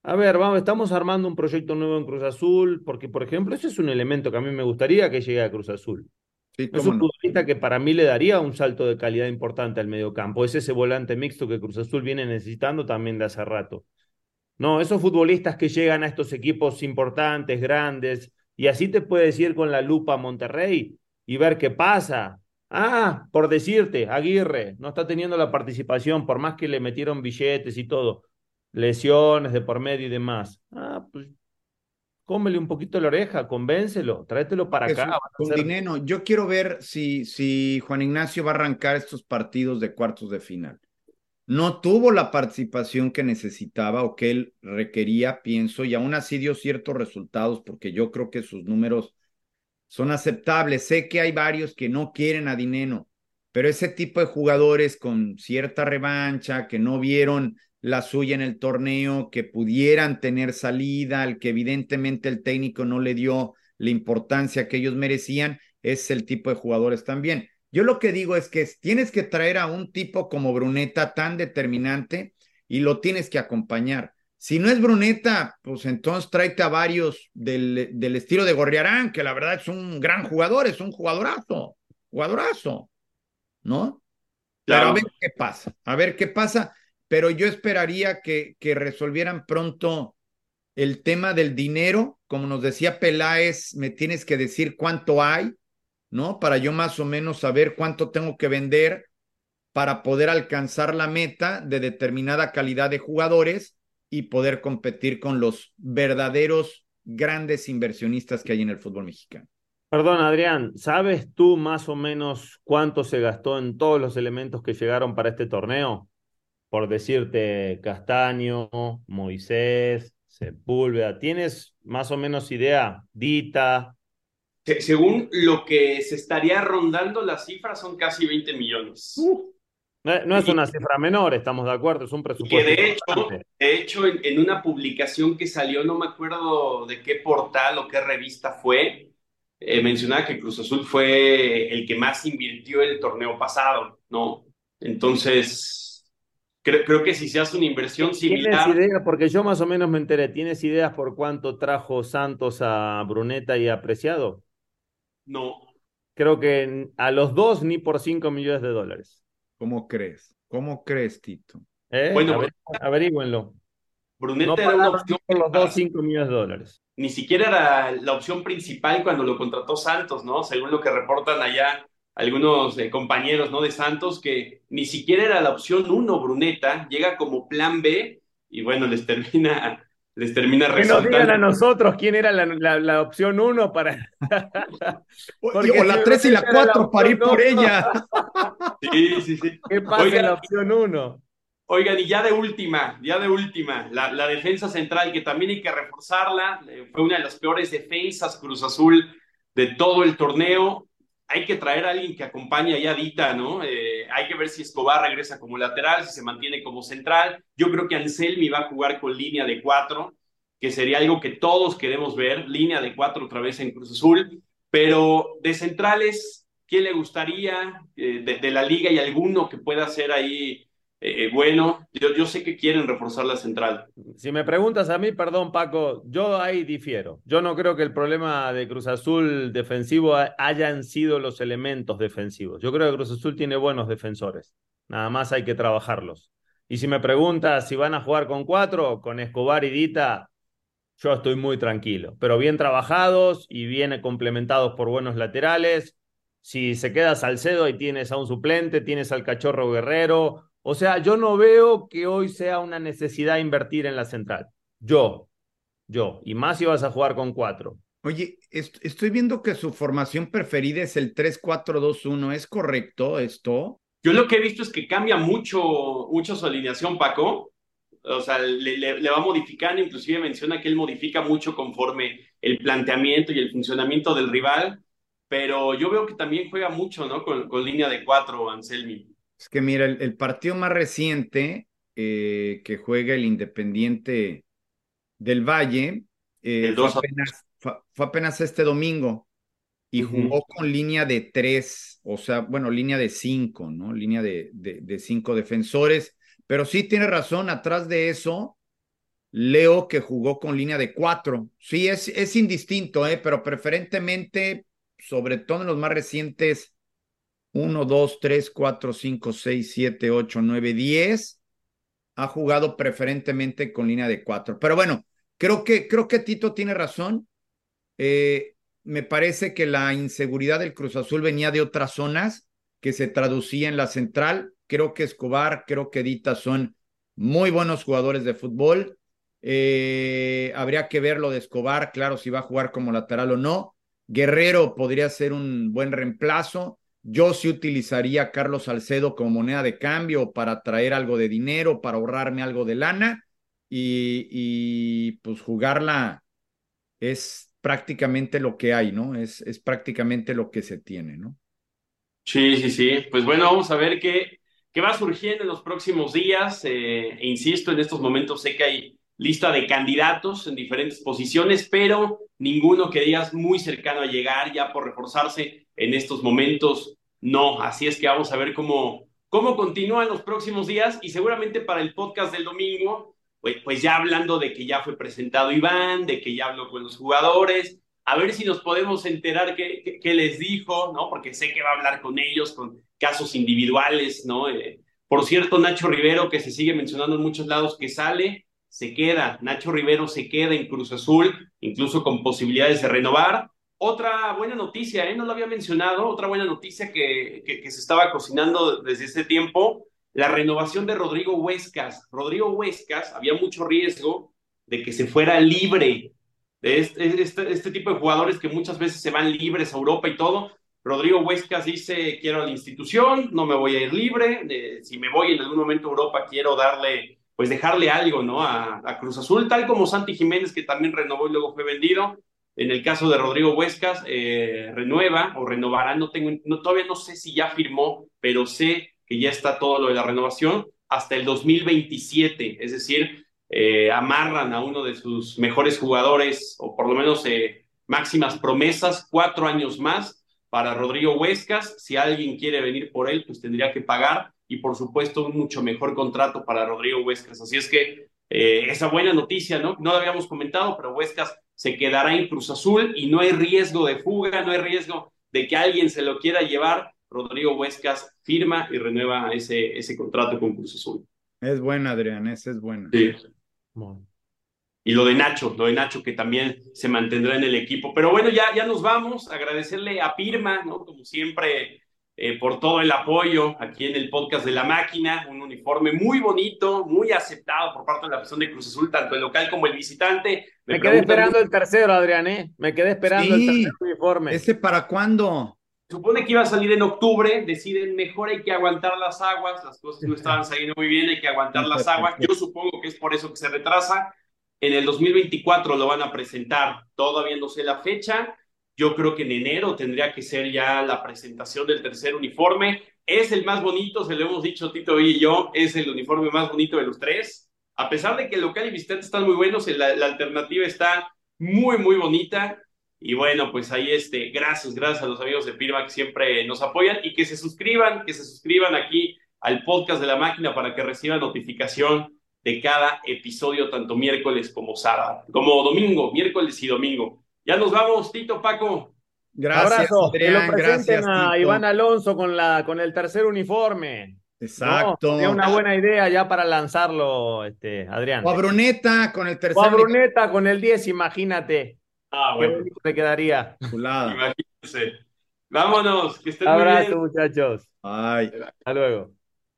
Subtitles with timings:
[0.06, 3.68] A ver, vamos, estamos armando un proyecto nuevo en Cruz Azul, porque, por ejemplo, ese
[3.68, 6.10] es un elemento que a mí me gustaría que llegue a Cruz Azul.
[6.58, 10.44] es un futbolista que para mí le daría un salto de calidad importante al mediocampo.
[10.44, 13.86] Es ese volante mixto que Cruz Azul viene necesitando también de hace rato.
[14.58, 19.54] No, esos futbolistas que llegan a estos equipos importantes, grandes, y así te puedes ir
[19.54, 22.42] con la lupa a Monterrey y ver qué pasa.
[22.68, 27.78] Ah, por decirte, Aguirre no está teniendo la participación, por más que le metieron billetes
[27.78, 28.24] y todo
[28.74, 30.60] lesiones de por medio y demás.
[30.72, 31.28] Ah, pues
[32.24, 35.18] cómele un poquito la oreja, convéncelo, tráetelo para acá.
[35.34, 39.94] Con dinero, yo quiero ver si, si Juan Ignacio va a arrancar estos partidos de
[39.94, 40.80] cuartos de final.
[41.46, 46.54] No tuvo la participación que necesitaba o que él requería, pienso, y aún así dio
[46.54, 49.14] ciertos resultados porque yo creo que sus números
[49.86, 50.86] son aceptables.
[50.86, 53.08] Sé que hay varios que no quieren a Dineno,
[53.52, 58.58] pero ese tipo de jugadores con cierta revancha, que no vieron la suya en el
[58.58, 64.68] torneo, que pudieran tener salida, al que evidentemente el técnico no le dio la importancia
[64.68, 67.50] que ellos merecían, es el tipo de jugadores también.
[67.70, 71.36] Yo lo que digo es que tienes que traer a un tipo como Bruneta tan
[71.36, 72.32] determinante
[72.68, 74.14] y lo tienes que acompañar.
[74.38, 79.22] Si no es Bruneta, pues entonces tráete a varios del, del estilo de Gorriarán, que
[79.22, 81.76] la verdad es un gran jugador, es un jugadorazo,
[82.08, 82.88] jugadorazo,
[83.62, 84.00] ¿no?
[84.64, 84.88] Claro.
[84.88, 86.74] a ver qué pasa, a ver qué pasa
[87.14, 90.16] pero yo esperaría que, que resolvieran pronto
[90.74, 92.18] el tema del dinero.
[92.26, 95.52] Como nos decía Peláez, me tienes que decir cuánto hay,
[96.10, 96.40] ¿no?
[96.40, 99.06] Para yo más o menos saber cuánto tengo que vender
[99.72, 103.76] para poder alcanzar la meta de determinada calidad de jugadores
[104.10, 109.46] y poder competir con los verdaderos grandes inversionistas que hay en el fútbol mexicano.
[109.88, 114.74] Perdón, Adrián, ¿sabes tú más o menos cuánto se gastó en todos los elementos que
[114.74, 116.08] llegaron para este torneo?
[116.74, 118.68] Por decirte, Castaño,
[119.06, 123.04] Moisés, Sepúlveda, ¿tienes más o menos idea?
[123.12, 123.94] Dita.
[124.80, 129.14] según lo que se estaría rondando, las cifras son casi 20 millones.
[130.02, 132.56] No, es una cifra menor, estamos de acuerdo, es un presupuesto.
[132.56, 137.20] Que de hecho, de hecho en, una publicación que salió, no me acuerdo de qué
[137.22, 139.12] portal o qué revista fue,
[139.60, 144.44] eh, mencionaba que Cruz Azul fue el que más invirtió el torneo pasado, ¿no?
[144.80, 145.93] Entonces,
[146.64, 148.64] creo, creo que si se hace una inversión similar.
[148.64, 149.04] ¿Tienes idea?
[149.04, 150.28] Porque yo más o menos me enteré.
[150.28, 154.42] ¿Tienes ideas por cuánto trajo Santos a Bruneta y a Preciado?
[155.26, 155.60] No.
[156.14, 159.22] Creo que a los dos ni por cinco millones de dólares.
[159.58, 160.34] ¿Cómo crees?
[160.48, 161.60] ¿Cómo crees, Tito?
[161.90, 162.10] ¿Eh?
[162.12, 162.40] Bueno,
[162.80, 163.54] averígüenlo.
[164.18, 168.12] Bruneta era una opción por los dos, cinco millones de dólares ni siquiera era la
[168.12, 170.44] opción principal cuando lo contrató Santos, ¿no?
[170.44, 173.60] Según lo que reportan allá algunos eh, compañeros, ¿no?
[173.60, 178.62] De Santos, que ni siquiera era la opción uno, Bruneta, llega como plan B y
[178.62, 181.10] bueno, les termina, les termina resultando.
[181.10, 184.10] Que nos digan a nosotros quién era la, la, opción uno para...
[185.40, 187.90] o la tres y la cuatro para ir por ella.
[188.80, 189.60] sí, sí, sí.
[189.68, 191.20] ¿Qué pasa en la opción uno?
[191.66, 195.72] Oigan, y ya de última, ya de última, la, defensa central, que también hay que
[195.72, 199.10] reforzarla, eh, fue una de las peores defensas Cruz Azul
[199.54, 200.86] de todo el torneo.
[201.26, 203.64] Hay que traer a alguien que acompañe a Dita, ¿no?
[203.64, 207.42] Eh, hay que ver si Escobar regresa como lateral, si se mantiene como central.
[207.56, 210.14] Yo creo que Anselmi va a jugar con línea de cuatro,
[210.60, 214.42] que sería algo que todos queremos ver, línea de cuatro otra vez en Cruz Azul.
[214.70, 219.88] Pero de centrales, ¿quién le gustaría eh, de, de la liga y alguno que pueda
[219.88, 220.68] ser ahí?
[221.06, 223.84] Eh, bueno, yo, yo, sé que quieren reforzar la central.
[224.16, 227.20] Si me preguntas a mí, perdón Paco, yo ahí difiero.
[227.26, 232.62] Yo no creo que el problema de Cruz Azul defensivo hayan sido los elementos defensivos.
[232.62, 234.54] Yo creo que Cruz Azul tiene buenos defensores.
[234.88, 236.30] Nada más hay que trabajarlos.
[236.68, 240.30] Y si me preguntas si van a jugar con cuatro, con Escobar y Dita,
[240.96, 242.16] yo estoy muy tranquilo.
[242.18, 245.98] Pero bien trabajados y bien complementados por buenos laterales.
[246.40, 250.96] Si se queda Salcedo, y tienes a un suplente, tienes al cachorro Guerrero o sea,
[250.96, 254.46] yo no veo que hoy sea una necesidad invertir en la central.
[254.80, 255.28] Yo,
[255.86, 256.22] yo.
[256.24, 257.76] Y más si vas a jugar con cuatro.
[258.02, 262.32] Oye, estoy viendo que su formación preferida es el 3-4-2-1.
[262.32, 263.82] ¿Es correcto esto?
[264.02, 267.52] Yo lo que he visto es que cambia mucho, mucho su alineación, Paco.
[268.02, 273.38] O sea, le, va modificando, inclusive menciona que él modifica mucho conforme el planteamiento y
[273.38, 274.82] el funcionamiento del rival,
[275.28, 277.22] pero yo veo que también juega mucho, ¿no?
[277.22, 279.13] Con, con línea de cuatro, Anselmi.
[279.38, 284.44] Es que mira, el, partido más reciente eh, que juega el Independiente
[285.18, 286.04] del Valle
[286.42, 286.74] eh,
[287.58, 289.26] fue, apenas, este domingo
[289.90, 293.92] y jugó con línea de tres, o sea, bueno, línea de cinco, ¿no?
[293.92, 296.16] Línea de, de, cinco defensores.
[296.48, 298.58] Pero sí tiene razón, atrás de eso,
[299.30, 301.48] Leo que jugó con línea de cuatro.
[301.58, 303.18] Sí, es, es indistinto, ¿eh?
[303.18, 304.66] pero preferentemente,
[304.98, 306.73] sobre todo en los más recientes
[307.54, 311.40] 1, 2, 3, 4, 5, 6, 7, 8, 9, 10.
[312.16, 314.58] Ha jugado preferentemente con línea de 4.
[314.58, 315.06] Pero bueno,
[315.38, 317.28] creo que, creo que Tito tiene razón.
[317.96, 322.48] Eh, me parece que la inseguridad del Cruz Azul venía de otras zonas
[322.80, 324.52] que se traducía en la central.
[324.66, 326.76] Creo que Escobar, creo que Dita son
[327.14, 328.98] muy buenos jugadores de fútbol.
[329.42, 333.36] Eh, habría que ver lo de Escobar, claro, si va a jugar como lateral o
[333.36, 333.76] no.
[334.08, 336.80] Guerrero podría ser un buen reemplazo.
[337.04, 341.98] Yo sí utilizaría Carlos Salcedo como moneda de cambio para traer algo de dinero, para
[341.98, 343.24] ahorrarme algo de lana
[343.68, 346.24] y, y pues jugarla
[347.00, 349.14] es prácticamente lo que hay, ¿no?
[349.16, 351.36] Es, es prácticamente lo que se tiene, ¿no?
[352.24, 353.06] Sí, sí, sí.
[353.10, 354.40] Pues bueno, vamos a ver qué,
[354.72, 356.64] qué va surgiendo en los próximos días.
[356.64, 361.68] Eh, e insisto, en estos momentos sé que hay lista de candidatos en diferentes posiciones,
[361.70, 367.60] pero ninguno que digas muy cercano a llegar ya por reforzarse en estos momentos no.
[367.60, 371.80] Así es que vamos a ver cómo, cómo continúan los próximos días y seguramente para
[371.80, 376.20] el podcast del domingo, pues, pues ya hablando de que ya fue presentado Iván, de
[376.20, 380.38] que ya habló con los jugadores, a ver si nos podemos enterar qué, qué, les
[380.38, 381.08] dijo, ¿no?
[381.08, 384.48] Porque sé que va a hablar con ellos, con casos individuales, ¿no?
[384.50, 388.92] Eh, por cierto, Nacho Rivero, que se sigue mencionando en muchos lados que sale, se
[388.92, 389.38] queda.
[389.40, 393.48] Nacho Rivero se queda en Cruz Azul, incluso con posibilidades de renovar
[393.78, 395.14] otra buena noticia, ¿eh?
[395.14, 399.86] no lo había mencionado, otra buena noticia que, que, se estaba cocinando desde ese tiempo,
[400.12, 402.08] la renovación de Rodrigo Huescas.
[402.10, 404.32] Rodrigo Huescas, había mucho riesgo
[404.66, 406.12] de que se fuera libre
[406.62, 410.08] de este, este, este, tipo de jugadores que muchas veces se van libres a Europa
[410.08, 410.50] y todo.
[410.82, 415.10] Rodrigo Huescas dice, quiero a la institución, no me voy a ir libre, si me
[415.10, 418.42] voy en algún momento a Europa quiero darle, pues dejarle algo, ¿no?
[418.42, 422.18] A, a Cruz Azul, tal como Santi Jiménez, que también renovó y luego fue vendido
[422.56, 426.94] en el caso de Rodrigo Huescas, eh, renueva o renovará, no tengo, no, todavía no
[426.94, 431.16] sé si ya firmó, pero sé que ya está todo lo de la renovación hasta
[431.16, 436.94] el 2027, es decir, eh, amarran a uno de sus mejores jugadores, o por lo
[436.94, 441.82] menos eh, máximas promesas, cuatro años más para Rodrigo Huescas.
[441.82, 445.62] Si alguien quiere venir por él, pues tendría que pagar y por supuesto un mucho
[445.62, 447.40] mejor contrato para Rodrigo Huescas.
[447.40, 449.76] Así es que esa buena noticia, ¿no?
[449.78, 453.86] No lo habíamos comentado, pero Huescas se quedará en Cruz Azul y no hay riesgo
[453.86, 456.92] de fuga, no hay riesgo de que alguien se lo quiera llevar.
[457.10, 461.06] Rodrigo Huescas firma y renueva ese, ese contrato con Cruz Azul.
[461.40, 462.90] Es buena, Adrián, esa es buena.
[462.92, 463.12] Sí.
[464.82, 467.94] Y lo de Nacho, lo de Nacho que también se mantendrá en el equipo.
[467.94, 469.30] Pero bueno, ya, ya nos vamos.
[469.30, 470.84] Agradecerle a Pirma, ¿no?
[470.84, 471.83] Como siempre,
[472.16, 475.26] eh, por todo el apoyo aquí en el podcast de La Máquina.
[475.28, 479.16] Un uniforme muy bonito, muy aceptado por parte de la afición de Cruz Azul, tanto
[479.16, 480.46] el local como el visitante.
[480.64, 482.50] Me, quedé esperando el tercero, Adrián, ¿eh?
[482.56, 484.34] Me quedé esperando el tercer uniforme.
[484.34, 485.58] ¿Ese para cuándo?
[485.90, 489.80] Supone que iba a salir en octubre, deciden mejor hay que aguantar las aguas, las
[489.80, 492.14] cosas no estaban saliendo muy bien, hay que aguantar las aguas.
[492.20, 494.14] Yo supongo que es por eso que se retrasa.
[494.60, 498.34] En el 2024 lo van a presentar, todavía no sé la fecha,
[498.76, 502.82] yo creo que en enero tendría que ser ya la presentación del tercer uniforme.
[503.06, 506.50] Es el más bonito, se lo hemos dicho Tito y yo, es el uniforme más
[506.50, 507.50] bonito de los tres.
[507.76, 511.12] A pesar de que el local y visitante están muy buenos, la, la alternativa está
[511.38, 512.60] muy, muy bonita.
[513.00, 516.62] Y bueno, pues ahí este, gracias, gracias a los amigos de Firma que siempre nos
[516.62, 520.74] apoyan y que se suscriban, que se suscriban aquí al podcast de la máquina para
[520.74, 527.23] que reciban notificación de cada episodio, tanto miércoles como sábado, como domingo, miércoles y domingo.
[527.44, 528.94] Ya nos vamos, Tito, Paco.
[529.32, 530.10] Gracias, Abrazo.
[530.12, 534.18] que lo presenten a Iván Alonso con, la, con el tercer uniforme.
[534.40, 535.20] Exacto.
[535.20, 538.24] Es una buena idea ya para lanzarlo, este, Adrián.
[538.24, 539.58] O a Bruneta con el tercer.
[539.58, 541.78] O a Bruneta con el 10, imagínate.
[542.10, 542.64] Ah, bueno.
[542.82, 543.56] Qué quedaría.
[543.60, 545.04] Imagínense.
[545.48, 547.28] Vámonos, que estén Abrazo, muy bien.
[547.28, 547.68] muchachos.
[547.82, 548.32] Bye.
[548.44, 549.10] Hasta luego.